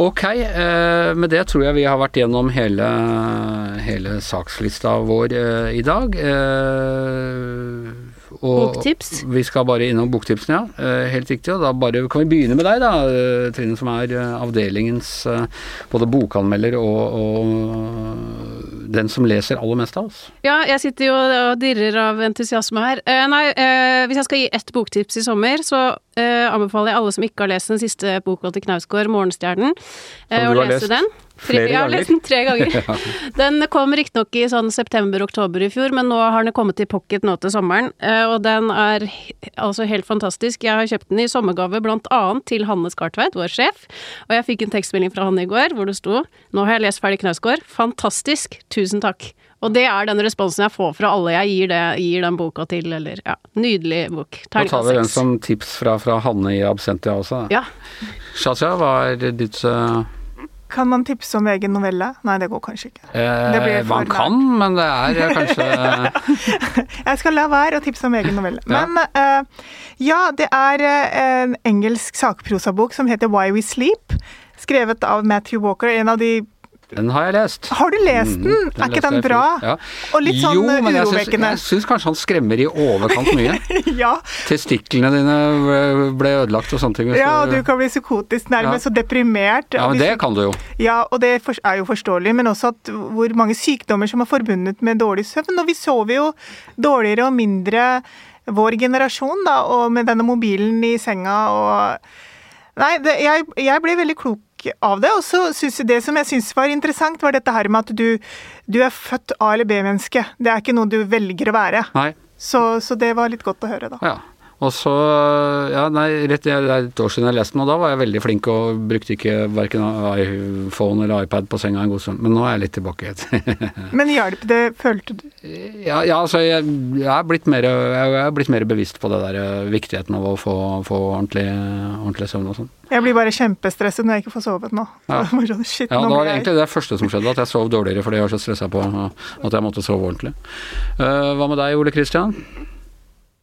[0.00, 2.88] Ok, eh, med det tror jeg vi har vært gjennom hele,
[3.84, 6.16] hele sakslista vår eh, i dag.
[6.16, 7.92] Eh,
[8.42, 9.22] og Boktips.
[9.28, 10.64] Vi skal bare innom boktipsene, ja.
[10.80, 11.52] Eh, helt riktig.
[11.54, 12.92] Og da bare kan vi begynne med deg, da,
[13.54, 15.12] Trine, som er avdelingens
[15.92, 18.61] både bokanmelder og, og
[18.92, 20.20] den som leser aller mest av oss.
[20.44, 23.02] Ja, jeg sitter jo og dirrer av entusiasme her.
[23.08, 25.82] Eh, nei, eh, hvis jeg skal gi ett boktips i sommer, så
[26.20, 29.76] eh, anbefaler jeg alle som ikke har lest den siste boka til Knausgård, 'Morgenstjernen',
[30.30, 31.12] eh, å lese lest den.
[31.42, 31.96] Flere ganger.
[31.96, 32.76] Ja, nesten tre ganger.
[33.40, 37.26] Den kom riktignok i sånn september-oktober i fjor, men nå har den kommet i pocket
[37.26, 39.06] nå til sommeren, eh, og den er
[39.56, 40.64] altså helt fantastisk.
[40.66, 43.86] Jeg har kjøpt den i sommergave blant annet til Hanne Skartveit, vår sjef,
[44.28, 46.86] og jeg fikk en tekstmelding fra Hanne i går hvor det sto 'Nå har jeg
[46.86, 47.62] lest ferdig Knausgård.
[47.64, 48.60] Fantastisk.
[48.70, 49.32] Tusen takk'.
[49.62, 52.66] Og det er den responsen jeg får fra alle jeg gir, det, gir den boka
[52.70, 54.40] til, eller ja, nydelig bok.
[54.50, 57.44] Da tar vi den som tips fra, fra Hanne i Absentia også.
[57.44, 57.60] da.
[57.60, 58.10] Ja.
[58.34, 60.02] Shazia, hva er ditt eh,
[60.72, 62.12] Kan man tipse om egen novelle?
[62.24, 63.08] Nei, det går kanskje ikke.
[63.12, 65.66] Det blir Eh, man kan, men det er eh, kanskje
[67.08, 68.62] Jeg skal la være å tipse om egen novelle.
[68.66, 68.84] Ja.
[68.86, 69.66] Men eh,
[70.02, 74.16] ja, det er eh, en engelsk sakprosabok som heter Why We Sleep.
[74.62, 76.42] Skrevet av Matthew Walker, en av de
[76.92, 77.68] Den har jeg lest.
[77.72, 78.52] Har du lest den?
[78.52, 79.42] Mhm, er ikke den bra?
[79.62, 79.74] Ja.
[80.14, 81.50] Og litt sånn jo, men jeg syns- urovekkende.
[81.54, 83.54] Jeg syns kanskje han skremmer i overkant mye.
[84.02, 84.10] ja.
[84.48, 85.36] Testiklene dine
[86.20, 87.12] ble ødelagt og sånne ting.
[87.16, 88.90] ja, og du kan bli psykotisk, nærmest Ja.
[88.90, 89.72] og deprimert.
[89.78, 90.52] Ja, men det kan du jo.
[90.78, 94.82] Ja, og det er jo forståelig, men også at hvor mange sykdommer som er forbundet
[94.82, 95.58] med dårlig søvn.
[95.58, 96.28] Og vi sover jo
[96.80, 97.86] dårligere og mindre
[98.50, 101.98] vår generasjon, da, og med denne mobilen i senga og
[102.80, 105.10] Nei, det, jeg, jeg ble veldig klok av det.
[105.12, 107.94] Og så syns jeg det som jeg syns var interessant, var dette her med at
[107.98, 108.18] du,
[108.70, 110.24] du er født A- eller B-menneske.
[110.40, 111.84] Det er ikke noe du velger å være.
[111.98, 112.10] Nei.
[112.42, 113.98] Så, så det var litt godt å høre, da.
[114.02, 114.14] Ja.
[114.62, 114.92] Og så
[115.72, 118.00] Ja, nei, rett, det er et år siden jeg leste den, og da var jeg
[118.02, 119.82] veldig flink og brukte ikke verken
[120.22, 122.20] iPhone eller iPad på senga en god stund.
[122.22, 123.14] Men nå er jeg litt tilbake.
[123.98, 125.24] Men hjalp det, følte du?
[125.42, 126.62] ja, ja, altså jeg,
[127.00, 130.28] jeg, er blitt mer, jeg er blitt mer bevisst på det der eh, viktigheten av
[130.30, 130.54] å få,
[130.86, 131.46] få ordentlig,
[131.98, 132.70] ordentlig søvn og sånn.
[132.92, 134.86] Jeg blir bare kjempestresset når jeg ikke får sovet nå.
[135.10, 135.22] Ja.
[135.52, 137.70] Sånn, shit, Ja, nå det var jeg- egentlig det første som skjedde, at jeg sov
[137.72, 140.34] dårligere fordi jeg var så stressa på at jeg måtte sove ordentlig.
[141.00, 142.36] Uh, hva med deg, Ole Kristian?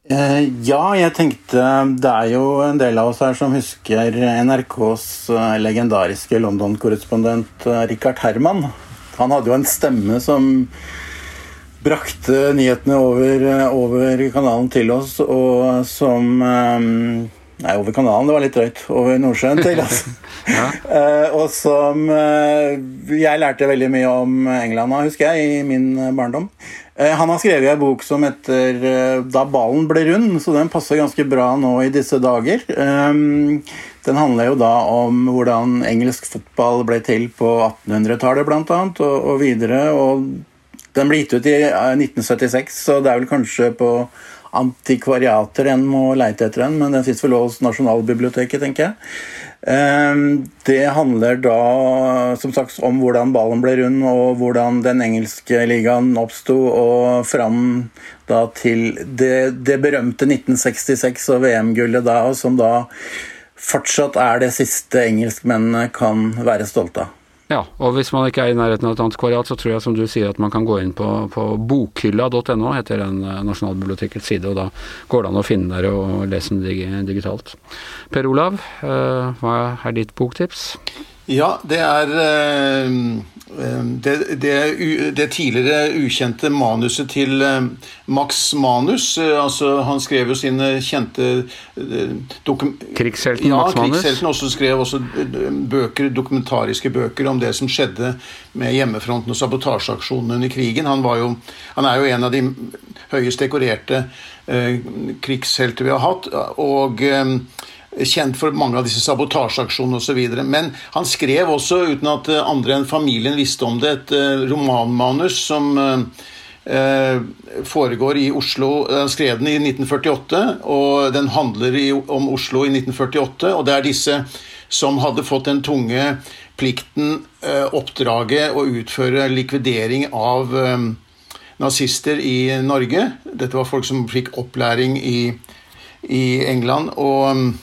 [0.09, 1.63] Eh, ja, jeg tenkte
[2.01, 7.83] Det er jo en del av oss her som husker NRKs eh, legendariske London-korrespondent eh,
[7.91, 8.63] Richard Herman.
[9.19, 10.65] Han hadde jo en stemme som
[11.85, 16.41] brakte nyhetene over, over kanalen til oss, og som
[17.59, 18.81] Nei, over kanalen, det var litt drøyt.
[18.87, 20.03] Over Nordsjøen til oss.
[20.49, 22.77] uh, og som uh,
[23.11, 26.47] jeg lærte veldig mye om England husker jeg, i min eh, barndom.
[26.95, 28.79] Uh, han har skrevet en bok som heter
[29.27, 32.63] 'Da ballen ble rund', så den passer ganske bra nå i disse dager.
[32.63, 33.19] Eh,
[34.07, 39.33] den handler jo da om hvordan engelsk fotball ble til på 1800-tallet, blant annet, og,
[39.33, 39.89] og videre.
[39.91, 40.23] og
[40.97, 43.91] den ble gitt ut i eh, 1976, så det er vel kanskje på
[44.55, 48.93] antikvariater en må leite etter en, men den sitter vel hos Nasjonalbiblioteket, tenker jeg.
[49.67, 55.65] Ehm, Det handler da som sagt om hvordan ballen ble rund, og hvordan den engelske
[55.67, 57.89] ligaen oppsto, og fram
[58.27, 62.87] da til det, det berømte 1966 og VM-gullet da, som da
[63.59, 67.18] fortsatt er det siste engelskmennene kan være stolte av.
[67.49, 69.95] Ja, og hvis man ikke er i nærheten av et antikvariat, så tror jeg som
[69.97, 74.51] du sier at man kan gå inn på, på bokhylla.no, heter den eh, Nasjonalbibliotekets side,
[74.51, 74.67] og da
[75.09, 77.55] går det an å finne der og lese den dig digitalt.
[78.13, 80.75] Per Olav, eh, hva er ditt boktips?
[81.29, 82.93] Ja, det er eh,
[83.49, 87.63] det, det, det tidligere ukjente manuset til eh,
[88.05, 89.17] Max Manus.
[89.17, 91.29] eh, Altså, han skrev jo sine kjente
[91.77, 92.13] eh.
[92.97, 93.97] Krigshelten ja, Max Manus?
[93.97, 98.13] krigshelten også skrev også eh, bøker, dokumentariske bøker om det som skjedde
[98.53, 100.89] med hjemmefronten og sabotasjeaksjonene under krigen.
[100.89, 101.33] Han, var jo,
[101.75, 102.43] han er jo en av de
[103.15, 104.03] høyest dekorerte
[104.45, 104.77] eh,
[105.25, 106.29] krigshelter vi har hatt.
[106.57, 107.01] og...
[107.97, 110.19] Kjent for mange av disse sabotasjeaksjonene osv.
[110.45, 114.43] Men han skrev også, uten at eh, andre enn familien visste om det, et eh,
[114.51, 117.21] romanmanus som eh,
[117.65, 118.85] foregår i Oslo.
[118.91, 123.55] Den skrev den i 1948, og den handler om Oslo i 1948.
[123.57, 124.19] Og det er disse
[124.69, 126.19] som hadde fått den tunge
[126.59, 127.23] plikten,
[127.73, 130.51] oppdraget, å utføre likvidering av
[131.63, 133.05] nazister i Norge.
[133.23, 135.31] Dette var folk som fikk opplæring i,
[136.03, 136.91] i England.
[136.99, 137.55] og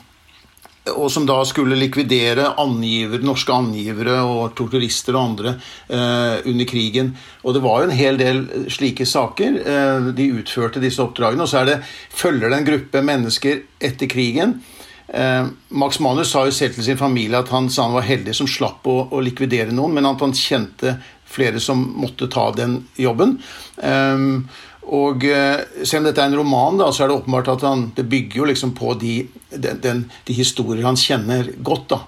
[0.95, 5.55] og som da skulle likvidere angivere, norske angivere og torturister og andre
[5.89, 7.13] eh, under krigen.
[7.43, 9.61] Og det var jo en hel del slike saker.
[9.67, 11.43] Eh, de utførte disse oppdragene.
[11.43, 11.77] Og så er det,
[12.15, 14.61] følger det en gruppe mennesker etter krigen.
[15.09, 18.35] Eh, Max Manus sa jo selv til sin familie at han sa han var heldig
[18.35, 22.81] som slapp å, å likvidere noen, men at han kjente flere som måtte ta den
[22.97, 23.37] jobben.
[23.77, 24.47] Um,
[24.87, 27.89] og eh, Selv om dette er en roman, da, så er det åpenbart at han,
[27.97, 29.15] det bygger jo liksom på de,
[29.51, 31.89] den, den, de historier han kjenner godt.
[31.91, 31.99] da.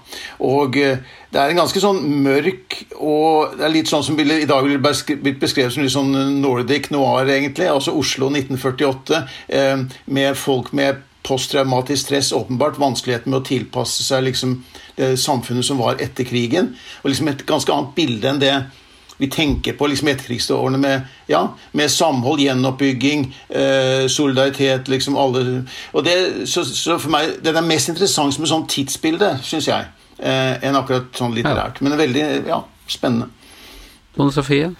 [0.47, 4.47] Og eh, Det er en ganske sånn mørk og det er litt sånn som i
[4.49, 7.67] dag ville blitt beskrevet som litt sånn Nordic noir, egentlig.
[7.69, 9.23] Altså Oslo 1948,
[9.59, 14.61] eh, med folk med posttraumatisk stress, åpenbart vanskeligheten med å tilpasse seg liksom,
[14.95, 16.73] det samfunnet som var etter krigen.
[17.03, 18.55] Og liksom et ganske annet bilde enn det
[19.19, 25.45] vi tenker på liksom etterkrigsårene med, ja, med samhold, gjenoppbygging, eh, solidaritet liksom alle
[25.93, 29.67] og det, så, så, for meg, det er mest interessant som et sånt tidsbilde, syns
[29.69, 29.89] jeg,
[30.19, 31.81] eh, enn akkurat sånn litterært.
[31.83, 33.29] Men veldig ja, spennende.
[34.15, 34.71] Tone Sofie?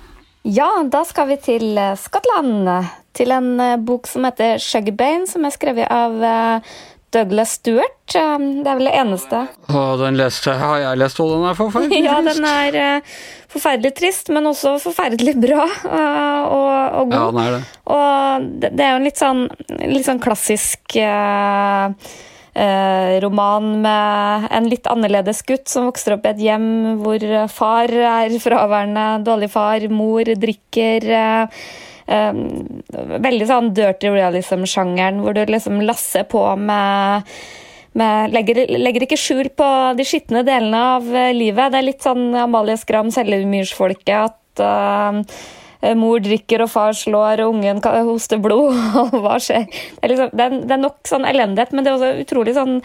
[0.47, 2.69] Ja, da skal vi til eh, Skottland.
[3.15, 6.77] Til en eh, bok som heter Suggarbane, som er skrevet av eh,
[7.13, 8.15] Douglas Stewart.
[8.15, 9.41] Um, det er vel det eneste.
[9.69, 13.93] Å, den leste, har jeg lest, og den er forferdelig Ja, den er uh, forferdelig
[13.97, 17.17] trist, men også forferdelig bra uh, og, og, god.
[17.17, 17.61] Ja, den er det.
[17.89, 19.45] Og det, er jo en litt sånn,
[19.89, 21.93] litt sånn klassisk uh,
[23.23, 26.65] roman med en litt annerledes gutt som vokser opp i et hjem
[26.99, 31.07] hvor far er fraværende, dårlig far, mor drikker.
[32.09, 32.81] Um,
[33.21, 37.29] veldig sånn dirty realism-sjangeren, hvor du liksom lasser på med,
[37.99, 41.69] med legger, legger, ikke skjul på de skitne delene av eh, livet.
[41.69, 47.53] Det er litt sånn Amalie Skram, Sellemyrsfolket, at uh, mor drikker og far slår, og
[47.53, 48.73] ungen hoster blod,
[49.21, 49.69] hva skjer?
[49.69, 52.57] Det er, liksom, det, er, det er, nok sånn elendighet, men det er også utrolig
[52.57, 52.77] sånn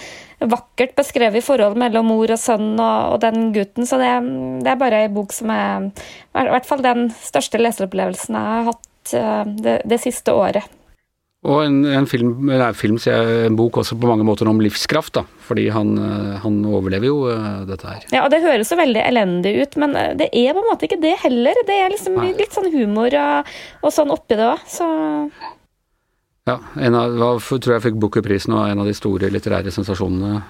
[0.53, 3.89] vakkert beskrevet i forhold mellom mor og sønn og, og den gutten.
[3.89, 4.13] Så det,
[4.61, 5.89] det er bare ei bok som er
[6.37, 10.71] I hvert fall den største leseropplevelsen jeg har hatt Eh, det, det siste året.
[11.45, 15.27] Og en, en film, nei, film, en bok også på mange måter om livskraft, da.
[15.45, 18.07] Fordi han, eh, han, overlever jo eh, dette her.
[18.15, 21.03] Ja, og det høres jo veldig elendig ut, men det er på en måte ikke
[21.03, 21.61] det heller.
[21.69, 22.33] Det er liksom Nei.
[22.39, 23.53] litt sånn humor og,
[23.85, 24.89] og sånn oppi det òg, så
[26.45, 30.43] ja, en av, hva tror jeg fikk Booker-prisen og en av de store litterære sensasjonene.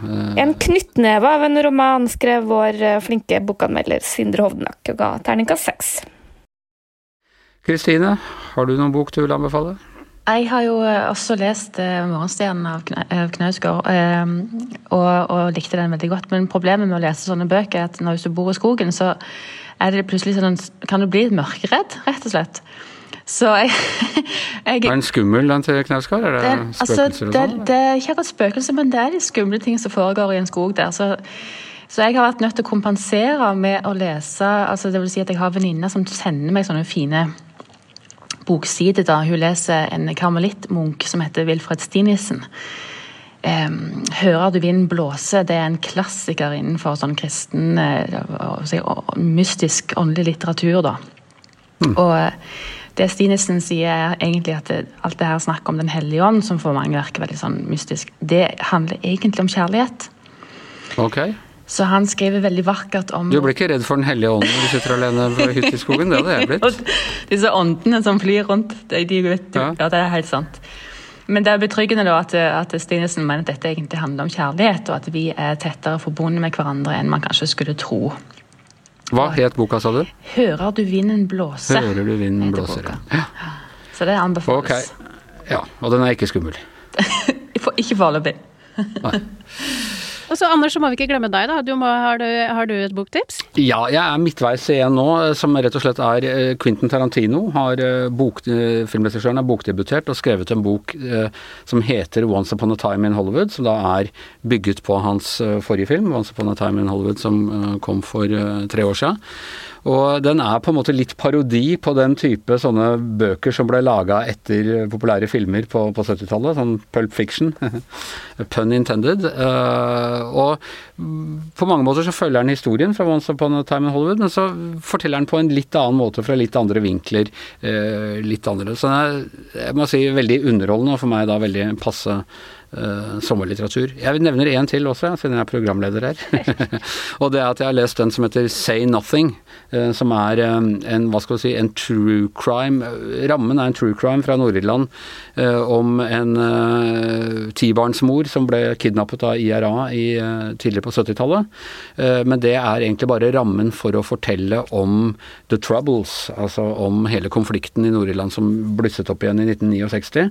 [0.42, 5.92] En knyttneve av en roman skrev vår flinke bokanmelder Sindre Hovdenak og ga terningkast seks.
[7.64, 8.16] Kristine,
[8.54, 9.78] har du noen bok du vil anbefale?
[10.24, 14.38] Jeg har jo eh, også lest uh, 'Morgenstjernen' av Knausgård, um,
[14.90, 16.30] og, og, likte den veldig godt.
[16.32, 19.14] Men problemet med å lese sånne bøker er at når du bor i skogen, så
[19.80, 20.56] er det plutselig sånn,
[20.88, 22.62] kan du bli mørkeredd, rett og slett.
[23.28, 23.70] Så jeg,
[24.66, 26.24] jeg Er den skummel, den til Knausgård?
[26.24, 27.60] Er det, det spøkelser altså, det, sånn?
[27.68, 30.48] det, er ikke akkurat spøkelser, men det er de skumle ting som foregår i en
[30.48, 30.92] skog der.
[30.92, 31.14] Så,
[31.88, 35.20] så jeg har vært nødt til å kompensere med å lese altså det vil si
[35.20, 37.26] at Jeg har venninner som sender meg sånne fine
[38.46, 39.04] bokside.
[39.04, 42.44] da Hun leser en karmelittmunk som heter Wilfred Stinissen.
[43.44, 50.80] 'Hører du vind blåse' det er en klassiker innenfor sånn kristen, uh, mystisk, åndelig litteratur.
[50.82, 50.96] da.
[51.84, 51.96] Mm.
[51.98, 52.32] Og eh,
[52.96, 56.44] det Stinissen sier, er egentlig at det, alt det her snakk om Den hellige ånd,
[56.46, 60.08] som for mange virker veldig sånn mystisk, det handler egentlig om kjærlighet.
[60.96, 61.34] Okay.
[61.66, 64.66] Så han skriver veldig vakkert om Du blir ikke redd for Den hellige ånden når
[64.66, 66.12] du sitter alene på hytta i skogen?
[66.12, 66.90] Det hadde jeg blitt.
[67.30, 69.70] Disse åndene som flyr rundt, de, de, ja.
[69.72, 69.88] ja.
[69.88, 70.60] det er helt sant.
[71.26, 74.90] Men det er betryggende da at, at Stinesen mener at dette egentlig handler om kjærlighet,
[74.92, 78.12] og at vi er tettere forbundet med hverandre enn man kanskje skulle tro.
[79.14, 80.04] Hva het boka, sa du?
[80.34, 81.80] 'Hører du vinden blåse'.
[81.80, 83.24] Hører du vinden blåser, ja.
[83.94, 84.58] Så det anbefales.
[84.58, 84.82] Okay.
[85.50, 86.56] Ja, og den er ikke skummel?
[87.80, 88.34] ikke foreløpig.
[90.34, 91.60] Og så Anders, så må vi ikke glemme deg, da.
[91.62, 93.36] Du må, har, du, har, du, et boktips?
[93.54, 95.06] Ja, jeg er midtveis igjen nå,
[95.38, 97.44] som rett og slett er eh, Quentin Tarantino.
[97.54, 100.96] har eh, bok, eh, Filmregissøren har bokdebutert og skrevet en bok
[101.70, 104.10] som heter 'Once Upon a Time in Hollywood', som da er
[104.42, 108.26] bygget på hans forrige film, 'Once Upon a Time in Hollywood', som kom for
[108.66, 109.22] tre år siden.
[109.90, 113.82] Og den er på en måte litt parodi på den type sånne bøker som ble
[113.84, 117.52] laga etter populære filmer på, på 70-tallet, sånn Pulp Fiction.
[118.54, 119.26] Pun intended.
[119.28, 120.64] Uh, og
[120.96, 124.32] på mange måter så følger den historien fra Once Upon a Time in Hollywood, men
[124.32, 124.48] så
[124.84, 127.28] forteller den på en litt annen måte fra litt andre vinkler.
[127.60, 128.78] Uh, litt andre.
[128.78, 132.22] Så den er, jeg må si, veldig underholdende, og for meg da veldig passe
[132.76, 133.94] uh, sommerlitteratur.
[134.00, 136.22] Jeg nevner én til også, siden jeg er programleder her.
[137.22, 139.34] og det er at jeg har lest den som heter Say Nothing,
[139.74, 142.82] uh, som er um, en hva skal vi si, en true crime.
[143.30, 144.90] Rammen er en true crime fra Nord-Irland
[145.38, 146.34] uh, om en
[147.56, 150.04] tibarnsmor som ble kidnappet av IRA i,
[150.60, 151.46] tidligere på 70-tallet.
[152.26, 155.14] men det er egentlig bare rammen for å fortelle om
[155.52, 160.26] the troubles, altså om hele konflikten i Nord-Irland som blusset opp igjen i 1969.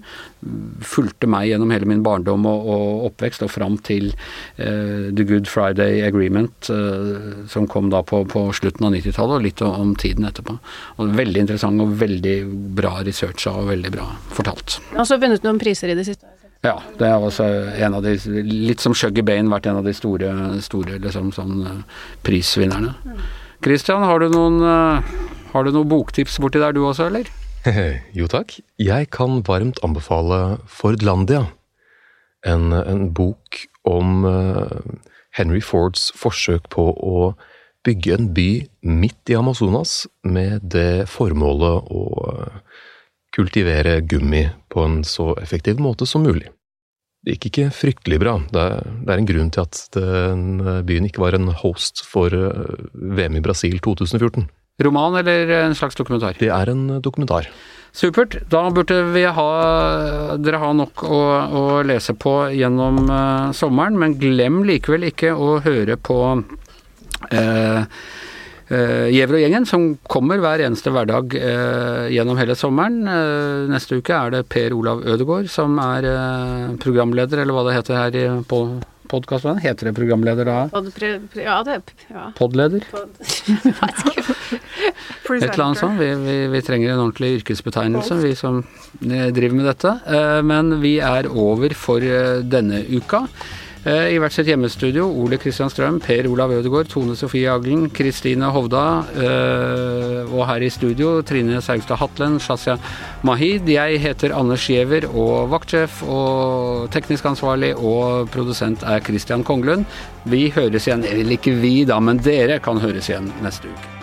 [0.94, 4.12] Fulgte meg gjennom hele min barndom barndom og, og oppvekst og fram til
[4.60, 9.44] uh, The Good Friday Agreement, uh, som kom da på, på slutten av 90-tallet, og
[9.44, 10.58] litt om tiden etterpå.
[10.98, 12.38] Og Veldig interessant og veldig
[12.76, 14.80] bra researcha og veldig bra fortalt.
[14.98, 16.28] Og så vunnet noen priser i det siste?
[16.64, 17.44] Ja, det er også
[17.76, 18.14] en av de
[18.48, 20.32] Litt som Shuggy Bane vært en av de store,
[20.64, 21.84] store liksom, sånn,
[22.24, 22.94] prisvinnerne.
[23.64, 24.64] Christian, har du noen
[25.54, 27.28] har du noen boktips borti der du også, eller?
[28.20, 28.56] jo takk.
[28.82, 31.46] Jeg kan varmt anbefale Fordlandia
[32.48, 34.80] en, en bok om uh,
[35.36, 37.34] Henry Fords forsøk på å
[37.84, 38.50] bygge en by
[38.88, 42.82] midt i Amazonas med det formålet å uh,
[43.36, 46.52] kultivere gummi på en så effektiv måte som mulig.
[47.24, 48.36] Det gikk ikke fryktelig bra.
[48.52, 52.34] Det er, det er en grunn til at den byen ikke var en host for
[52.36, 54.50] uh, VM i Brasil 2014.
[54.84, 56.36] Roman eller en slags dokumentar?
[56.40, 57.48] Det er en dokumentar.
[57.94, 58.40] Supert.
[58.50, 59.50] Da burde vi ha,
[60.42, 65.60] dere ha nok å, å lese på gjennom uh, sommeren, men glem likevel ikke å
[65.62, 67.86] høre på uh,
[68.74, 73.04] Uh, Gjever og gjengen, som kommer hver eneste hverdag uh, gjennom hele sommeren.
[73.06, 76.08] Uh, neste uke er det Per Olav Ødegaard som er
[76.82, 78.64] programleder, eller hva det heter her på
[79.12, 79.62] podkastvennen.
[79.62, 80.58] Heter det programleder da?
[80.72, 80.90] Pod,
[81.38, 82.30] ja, det ja.
[82.40, 82.88] Podleder?
[82.90, 83.12] Pod,
[84.84, 86.00] Et eller annet sånt.
[86.00, 88.64] Vi, vi, vi, trenger en ordentlig yrkesbetegnelse, vi som
[89.00, 89.98] driver med dette.
[90.46, 92.04] Men vi er over for
[92.44, 93.28] denne uka.
[93.84, 98.84] I hvert sitt hjemmestudio Ole Kristian Strøm, Per Olav Ødegaard, Tone Sofie Aglen, Kristine Hovda.
[100.24, 102.78] Og her i studio Trine Saugstad Hatlen, Shazia
[103.28, 103.68] Mahid.
[103.68, 109.84] Jeg heter Anders Giæver og vaktsjef og teknisk ansvarlig og produsent er Christian Konglund.
[110.32, 114.03] Vi høres igjen, eller ikke vi da, men dere kan høres igjen neste uke.